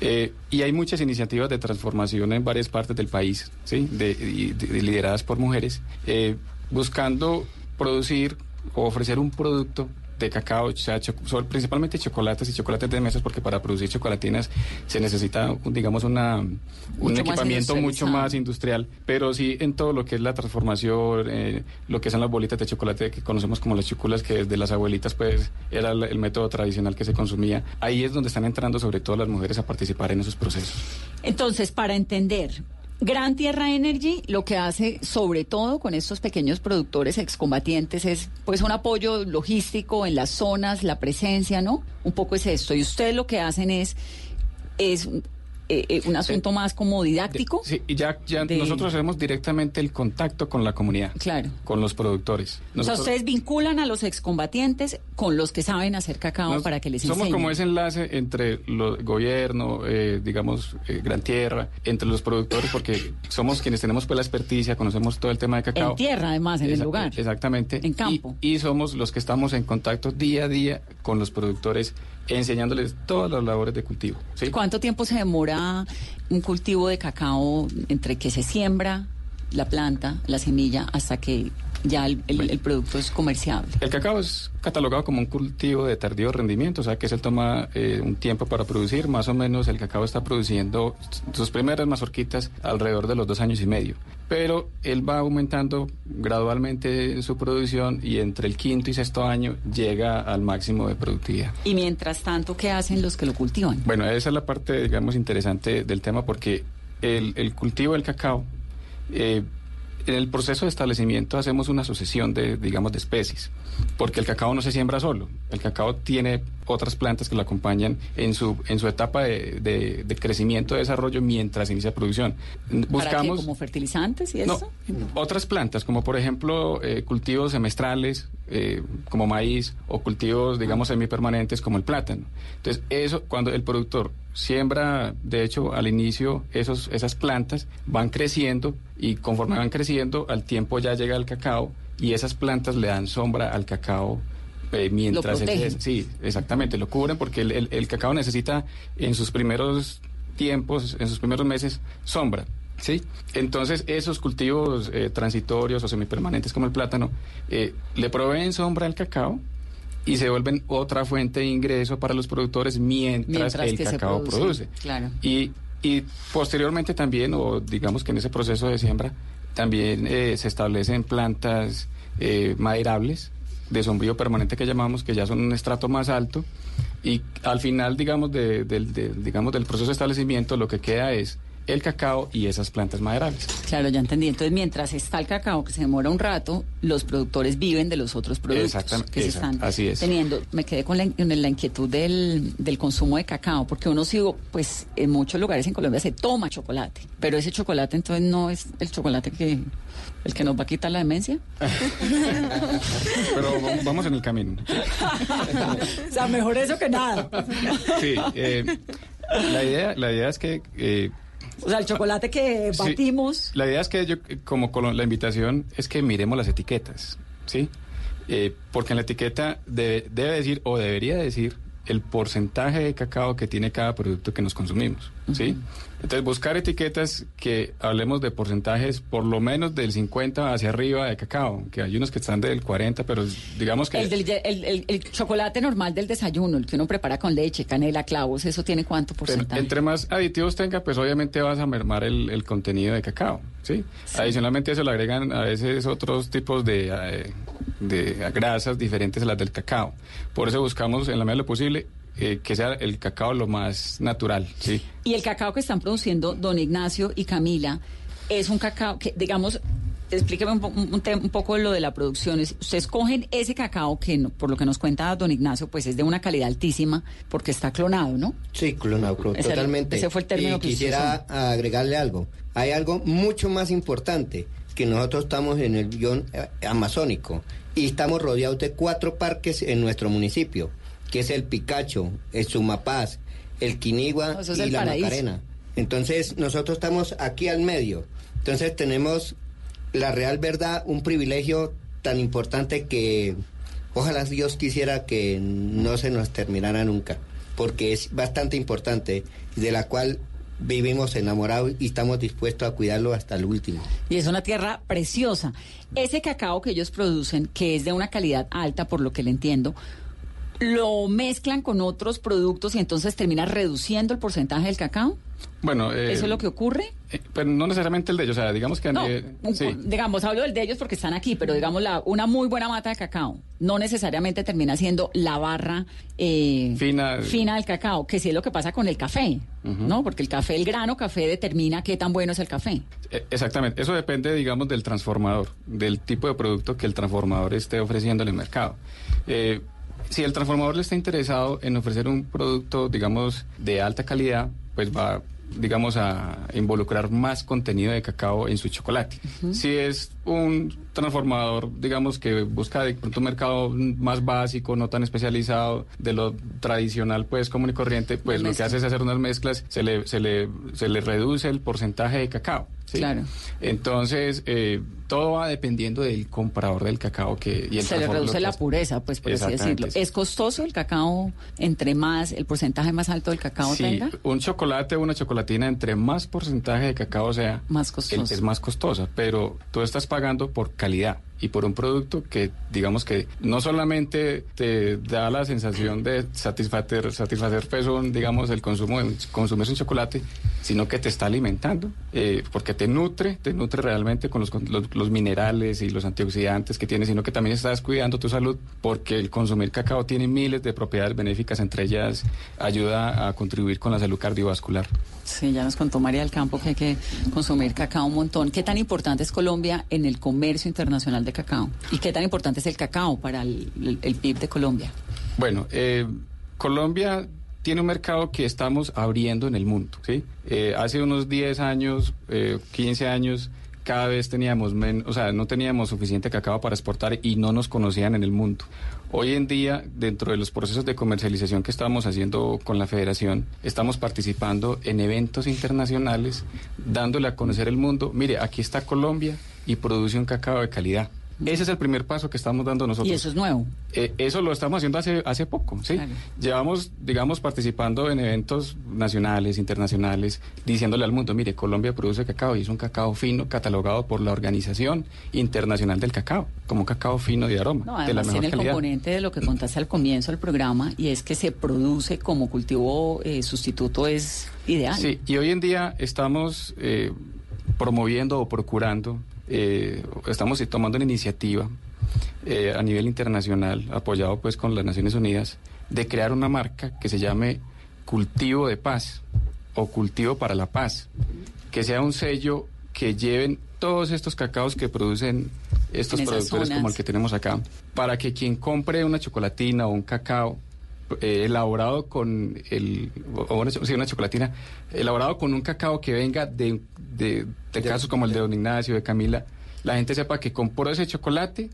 [0.00, 3.88] Eh, y hay muchas iniciativas de transformación en varias partes del país, ¿sí?
[3.90, 4.14] De-
[4.82, 6.36] lideradas por mujeres, eh,
[6.70, 7.46] buscando
[7.78, 8.36] producir
[8.74, 9.88] o ofrecer un producto
[10.30, 11.14] cacao, o sea, cho-
[11.48, 14.50] principalmente chocolates y chocolates de mesas, porque para producir chocolatinas
[14.86, 16.58] se necesita, digamos, una, un
[16.98, 21.26] Mucho más equipamiento mucho más industrial, pero sí en todo lo que es la transformación,
[21.30, 24.56] eh, lo que son las bolitas de chocolate que conocemos como las chuculas, que desde
[24.56, 27.64] las abuelitas pues era el, el método tradicional que se consumía.
[27.80, 30.74] Ahí es donde están entrando sobre todo las mujeres a participar en esos procesos.
[31.22, 32.62] Entonces, para entender,
[33.04, 38.62] Gran Tierra Energy lo que hace, sobre todo con estos pequeños productores excombatientes, es pues
[38.62, 41.82] un apoyo logístico en las zonas, la presencia, ¿no?
[42.02, 42.72] Un poco es esto.
[42.72, 43.94] Y ustedes lo que hacen es,
[44.78, 45.06] es
[45.68, 47.62] eh, eh, un asunto más como didáctico.
[47.64, 51.12] Sí, y ya, ya De- nosotros hacemos directamente el contacto con la comunidad.
[51.18, 51.50] Claro.
[51.64, 52.60] Con los productores.
[52.76, 56.80] o sea, ustedes vinculan a los excombatientes con los que saben hacer cacao Nos- para
[56.80, 57.32] que les Somos enseñen.
[57.32, 63.12] como ese enlace entre el gobierno, eh, digamos, eh, Gran Tierra, entre los productores, porque
[63.28, 65.90] somos quienes tenemos pues la experticia, conocemos todo el tema de cacao.
[65.90, 67.12] En tierra, además, en el lugar.
[67.16, 67.80] Exactamente.
[67.82, 68.36] En campo.
[68.40, 71.94] Y, y somos los que estamos en contacto día a día con los productores,
[72.28, 74.18] enseñándoles todas las labores de cultivo.
[74.34, 74.50] ¿sí?
[74.50, 75.84] ¿Cuánto tiempo se demora
[76.30, 79.06] un cultivo de cacao entre que se siembra
[79.50, 81.50] la planta, la semilla, hasta que
[81.84, 83.68] ya el, el- el producto es comerciable?
[83.80, 87.68] El cacao es catalogado como un cultivo de tardío rendimiento, o sea que se toma
[87.74, 89.06] eh, un tiempo para producir.
[89.08, 90.96] Más o menos el cacao está produciendo
[91.32, 93.94] sus primeras mazorquitas alrededor de los dos años y medio.
[94.28, 100.20] Pero él va aumentando gradualmente su producción y entre el quinto y sexto año llega
[100.20, 101.52] al máximo de productividad.
[101.64, 103.82] Y mientras tanto, ¿qué hacen los que lo cultivan?
[103.84, 106.64] Bueno, esa es la parte, digamos, interesante del tema porque
[107.02, 108.44] el, el cultivo del cacao,
[109.12, 109.42] eh,
[110.06, 113.50] en el proceso de establecimiento hacemos una sucesión de, digamos, de especies,
[113.96, 117.98] porque el cacao no se siembra solo, el cacao tiene otras plantas que lo acompañan
[118.16, 122.34] en su, en su etapa de, de- de crecimiento, de desarrollo, mientras inicia producción.
[122.68, 122.86] ¿Para qué?
[122.90, 123.40] Buscamos...
[123.40, 124.70] ¿Como fertilizantes y No, eso?
[125.14, 131.60] otras plantas, como por ejemplo eh, cultivos semestrales, eh, como maíz, o cultivos, digamos, semipermanentes,
[131.60, 132.24] como el plátano.
[132.56, 138.74] Entonces, eso, cuando el productor siembra, de hecho, al inicio, esos, esas plantas van creciendo
[138.98, 143.06] y conforme van creciendo, al tiempo ya llega el cacao y esas plantas le dan
[143.06, 144.20] sombra al cacao.
[144.72, 145.60] eh, mientras él protegen.
[145.70, 145.80] crece.
[145.80, 148.64] sí, exactamente, lo cubren porque el, el- el cacao necesita
[148.96, 150.00] en sus primeros
[150.36, 152.44] tiempos, en sus primeros meses, sombra.
[152.78, 153.00] ¿Sí?
[153.34, 157.12] Entonces, esos cultivos eh, transitorios o semipermanentes como el plátano
[157.48, 159.38] eh, le proveen sombra al cacao
[160.06, 164.36] y se vuelven otra fuente de ingreso para los productores mientras, Mientras el cacao produce.
[164.66, 164.68] produce.
[164.80, 165.10] Claro.
[165.22, 165.50] Y,
[165.82, 166.02] y
[166.32, 169.12] posteriormente también, o digamos que en ese proceso de siembra,
[169.54, 171.88] también eh, se establecen plantas
[172.20, 173.30] eh, maderables
[173.70, 176.44] de sombrío permanente que llamamos, que ya son un estrato más alto.
[177.02, 181.12] Y al final, digamos, de- del- de- digamos, del proceso de establecimiento, lo que queda
[181.12, 183.46] es el cacao y esas plantas maderables.
[183.68, 184.28] Claro, ya entendí.
[184.28, 188.14] Entonces, mientras está el cacao, que se demora un rato, los productores viven de los
[188.16, 190.00] otros productos Exactamente, que se están así es.
[190.00, 190.42] teniendo.
[190.52, 194.86] Me quedé con la, la inquietud del, del consumo de cacao, porque uno sigo, pues
[194.96, 198.90] en muchos lugares en Colombia se toma chocolate, pero ese chocolate entonces no es el
[198.90, 199.58] chocolate que
[200.24, 201.38] el que nos va a quitar la demencia.
[203.34, 203.52] Pero
[203.84, 204.56] vamos en el camino.
[206.10, 207.28] o sea, mejor eso que nada.
[208.00, 208.64] Sí, eh,
[209.52, 210.62] la, idea, la idea es que...
[210.76, 211.10] eh,
[211.62, 212.78] O sea, el chocolate que Sí.
[212.82, 213.50] batimos.
[213.54, 217.68] La idea es que yo, como la invitación es que miremos las etiquetas, ¿sí?
[218.28, 223.36] Eh, porque en la etiqueta debe, debe decir o debería decir el porcentaje de cacao
[223.36, 225.56] que tiene cada producto que nos consumimos, ¿sí?
[226.02, 231.16] Entonces, buscar etiquetas que hablemos de porcentajes por lo menos del 50 hacia arriba de
[231.16, 233.24] cacao, que hay unos que están del 40, pero
[233.58, 234.00] digamos que...
[234.02, 237.64] El, del- el- el- el chocolate normal del desayuno, el que uno prepara con leche,
[237.64, 239.58] canela, clavos, ¿eso tiene cuánto porcentaje?
[239.58, 243.82] entre más aditivos tenga, pues obviamente vas a mermar el, contenido de cacao, ¿sí?
[244.18, 247.32] Adicionalmente a eso le agregan a veces otros tipos de, eh,
[247.80, 249.94] de grasas diferentes a las del cacao.
[250.34, 251.86] Por eso buscamos en la medida de lo posible
[252.18, 254.80] eh, que sea el cacao lo más natural, ¿sí?
[255.04, 257.80] Y el cacao que están produciendo don Ignacio y Camila
[258.28, 259.60] es un cacao que, digamos,
[260.10, 262.38] explíqueme un, po- un un poco lo de la producción.
[262.38, 265.86] Es- Ustedes cogen ese cacao que, no- por lo que nos cuenta don Ignacio, pues
[265.86, 268.34] es de una calidad altísima porque está clonado, ¿no?
[268.52, 269.96] Sí, clonado, clon- Ese- totalmente.
[269.96, 272.26] ese fue el término y que usted quisiera agregarle algo.
[272.54, 274.46] Hay algo mucho más importante,
[274.76, 277.42] que nosotros estamos en el guion eh, amazónico
[277.74, 280.70] y estamos rodeados de cuatro parques en nuestro municipio,
[281.14, 283.20] que es el Picacho, el Sumapaz,
[283.60, 285.04] el Quinigua y el la paraíso.
[285.04, 285.40] Macarena.
[285.76, 288.04] Entonces, nosotros estamos aquí al medio.
[288.38, 289.36] Entonces, tenemos
[289.92, 293.36] la real verdad, un privilegio tan importante que
[293.94, 297.18] ojalá Dios quisiera que no se nos terminara nunca,
[297.54, 299.22] porque es bastante importante,
[299.54, 300.18] de la cual
[300.58, 303.84] vivimos enamorados y estamos dispuestos a cuidarlo hasta el último.
[304.08, 305.52] Y es una tierra preciosa.
[305.94, 309.30] Ese cacao que ellos producen, que es de una calidad alta, por lo que le
[309.30, 309.76] entiendo,
[310.60, 315.16] lo mezclan con otros productos y entonces termina reduciendo el porcentaje del cacao.
[315.60, 316.92] Bueno, eh, ¿Eso es lo que ocurre?
[317.10, 319.04] eh, pero no necesariamente el de ellos, o sea, digamos que No,
[319.54, 319.74] sí.
[319.84, 322.90] digamos, hablo del de ellos porque están aquí, pero digamos, la, una muy buena mata
[322.90, 325.86] de cacao no necesariamente termina siendo la barra
[326.18, 327.18] eh, Fina.
[327.22, 329.40] fina del cacao, que sí es lo que pasa con el café.
[329.62, 330.02] ¿no?
[330.04, 332.82] Porque el café, el grano café determina qué tan bueno es el café.
[333.10, 337.80] Eh, Exactamente, eso depende, digamos, del transformador, del tipo de producto que el transformador esté
[337.80, 338.76] ofreciendo en el mercado.
[340.10, 344.94] Si el transformador le está interesado en ofrecer un producto, digamos, de alta calidad, pues
[344.96, 345.22] va,
[345.58, 349.18] digamos, a involucrar más contenido de cacao en su chocolate.
[349.52, 355.02] Si es un transformador, digamos, que busca de pronto un mercado más básico, no tan
[355.02, 359.18] especializado, de lo tradicional, pues, común y corriente, pues lo que hace es hacer unas
[359.18, 362.68] mezclas, se le, se le, se le reduce el porcentaje de cacao.
[362.94, 362.98] ¿Sí?
[363.00, 363.22] Claro.
[363.60, 367.68] Entonces, eh, todo va dependiendo del comprador del cacao que...
[367.70, 369.90] Y el Se le reduce la pureza, pues por así decirlo.
[369.90, 369.98] sí.
[370.00, 374.10] ¿Es costoso el cacao entre más, el porcentaje más alto del cacao Sí, tenga?
[374.22, 378.32] un chocolate o una chocolatina, entre más porcentaje de cacao sea, Más costoso.
[378.34, 383.04] es más costosa, pero tú estás pagando por calidad y por un producto que, digamos
[383.04, 389.14] que no solamente te da la sensación de satisfacer, satisfacer pues, digamos, el consumo de
[389.30, 390.22] consumir un chocolate,
[390.62, 394.64] sino que te está alimentando, eh, porque te nutre, te nutre realmente con los, con
[394.70, 398.56] los, los minerales y los antioxidantes que tiene, sino que también estás cuidando tu salud,
[398.80, 402.24] porque el consumir cacao tiene miles de propiedades benéficas, entre ellas
[402.58, 404.86] ayuda a contribuir con la salud cardiovascular.
[405.24, 406.96] Sí, ya nos contó María del Campo que hay que
[407.32, 408.50] consumir cacao un montón.
[408.50, 411.68] ¿Qué tan importante es Colombia en el comercio internacional de cacao?
[411.90, 413.70] ¿Y qué tan importante es el cacao para el,
[414.20, 414.90] PIB de Colombia?
[415.36, 416.06] Bueno, eh,
[416.56, 417.28] Colombia
[417.60, 420.22] tiene un mercado que estamos abriendo en el mundo, ¿sí?
[420.46, 423.50] Eh, hace unos 10 años, eh, 15 años,
[423.84, 427.68] cada vez teníamos menos, o sea, no teníamos suficiente cacao para exportar y no nos
[427.68, 428.64] conocían en el mundo.
[429.12, 433.46] Hoy en día, dentro de los procesos de comercialización que estamos haciendo con la federación,
[433.62, 436.44] estamos participando en eventos internacionales,
[436.78, 441.10] dándole a conocer el mundo, mire, aquí está Colombia y produce un cacao de calidad.
[441.44, 443.08] Ese es el primer paso que estamos dando nosotros.
[443.10, 443.66] Y eso es nuevo.
[443.92, 445.98] Eh, eso lo estamos haciendo hace, hace poco, ¿sí?
[446.40, 452.62] Llevamos, digamos, participando en eventos nacionales, internacionales, diciéndole al mundo, mire, Colombia produce cacao y
[452.62, 457.58] es un cacao fino catalogado por la Organización Internacional del Cacao, como cacao fino de
[457.58, 458.72] aroma, No, de la mejor tiene el calidad.
[458.72, 462.48] componente de lo que contaste al comienzo del programa y es que se produce como
[462.48, 464.94] cultivo eh, sustituto es ideal.
[464.96, 467.12] Sí, y hoy en día estamos eh,
[467.78, 469.18] promoviendo o procurando,
[469.48, 471.68] eh, estamos tomando una iniciativa
[472.46, 475.58] eh, a nivel internacional, apoyado pues con las Naciones Unidas,
[475.90, 477.60] de crear una marca que se llame
[478.04, 479.22] Cultivo de Paz
[479.74, 481.08] o Cultivo para la Paz,
[481.70, 485.50] que sea un sello que lleven todos estos cacaos que producen
[485.92, 487.60] estos productores como el que tenemos acá,
[487.94, 490.58] para que quien compre una chocolatina o un cacao
[491.20, 494.52] eh, elaborado con el o una, sí, una chocolatina
[494.92, 498.94] elaborado con un cacao que venga de, de, de casos como el de don Ignacio
[498.94, 499.44] de Camila
[499.82, 501.70] la gente sepa que compró ese chocolate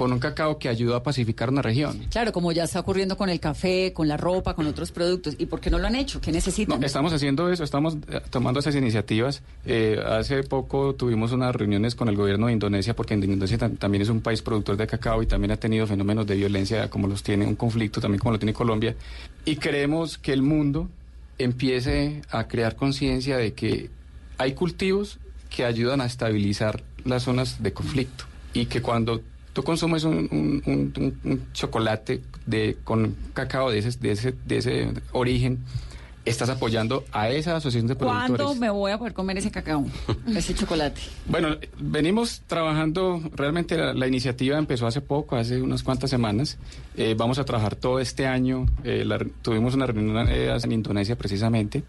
[0.00, 3.28] con un cacao que ayudó a pacificar una región Claro, como ya está ocurriendo con
[3.28, 5.34] el café, con la ropa, con otros productos.
[5.38, 6.22] ¿Y por qué no lo han hecho?
[6.22, 6.80] ¿Qué necesitan?
[6.80, 9.42] No, estamos haciendo eso, estamos eh, tomando esas iniciativas.
[9.66, 14.00] Eh, hace poco tuvimos unas reuniones con el gobierno de Indonesia, porque Indonesia tam- también
[14.00, 17.22] es un país productor de cacao y también ha tenido fenómenos de violencia como los
[17.22, 18.94] tiene, un conflicto también como lo tiene Colombia.
[19.44, 20.88] Y creemos que el mundo
[21.38, 23.90] empiece a crear conciencia de que
[24.38, 28.24] hay cultivos que ayudan a estabilizar las zonas de conflicto
[28.54, 29.20] y que cuando
[29.60, 34.56] tú consumes un, un- un- un- chocolate de, con cacao de ese, de, ese, de
[34.56, 35.58] ese origen,
[36.24, 38.42] estás apoyando a esa asociación de productores.
[38.42, 39.80] ¿Cuándo me voy a poder comer ese cacao?
[39.80, 40.26] a esa asociación de productores.
[40.26, 40.36] ¿Cuándo me voy a poder comer ese cacao?
[40.38, 41.00] ese chocolate.
[41.26, 46.58] Bueno, venimos trabajando, realmente la, la iniciativa empezó hace poco, hace unas cuantas semanas.
[46.96, 48.66] Eh, vamos a trabajar todo este año.
[48.84, 51.82] Eh, la- tuvimos una reunión eh, en Indonesia precisamente,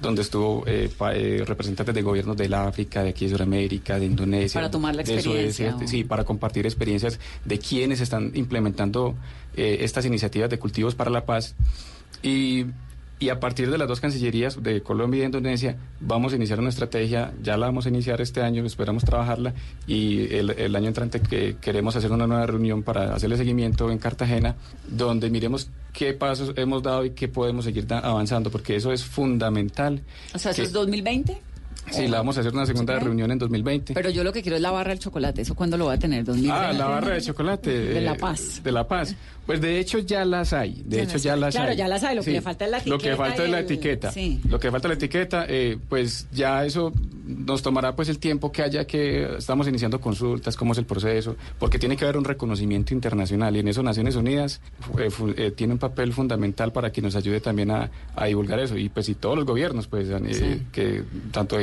[0.00, 4.06] donde estuvo eh, pa- eh, representantes de gobiernos del África, de aquí de Sudamérica, de
[4.06, 4.58] Indonesia.
[4.60, 9.14] Para tomar la de experiencia, Sudeste, o- sí, para compartir experiencias de quienes están implementando
[9.56, 11.54] eh, estas iniciativas de cultivos para la paz.
[12.22, 12.64] Y,
[13.24, 16.60] y a partir de las dos cancillerías de Colombia y de Indonesia vamos a iniciar
[16.60, 19.54] una estrategia, ya la vamos a iniciar este año, esperamos trabajarla
[19.86, 23.98] y el, el año entrante que queremos hacer una nueva reunión para hacerle seguimiento en
[23.98, 24.56] Cartagena,
[24.88, 30.02] donde miremos qué pasos hemos dado y qué podemos seguir avanzando, porque eso es fundamental.
[30.34, 31.38] O sea, ¿eso que- es 2020?
[31.90, 33.04] Sí, la vamos a hacer una segunda ¿Sí?
[33.04, 33.94] reunión en 2020.
[33.94, 35.42] Pero yo lo que quiero es la barra del chocolate.
[35.42, 36.24] ¿Eso cuándo lo va a tener?
[36.24, 36.50] ¿2020?
[36.50, 37.70] Ah, la barra de chocolate.
[37.70, 38.60] De La eh, Paz.
[38.62, 39.14] De La Paz.
[39.46, 40.82] Pues de hecho ya las hay.
[40.86, 41.40] De Ya hecho las ya hay.
[41.40, 41.76] las Claro, hay.
[41.76, 43.60] ya las hay, lo que le falta es la Lo que etiqueta falta es la
[43.60, 44.10] etiqueta.
[44.12, 44.40] sí.
[44.48, 46.92] Lo que falta es la etiqueta, eh, pues ya eso
[47.26, 51.36] nos tomará pues el tiempo que haya que estamos iniciando consultas, cómo es el proceso,
[51.58, 54.60] porque tiene que haber un reconocimiento internacional y en eso Naciones Unidas
[54.98, 58.76] eh, eh, tiene un papel fundamental para que nos ayude también a, a divulgar eso
[58.78, 60.62] y pues y todos los gobiernos pues eh, Sí.
[60.72, 61.62] que tanto de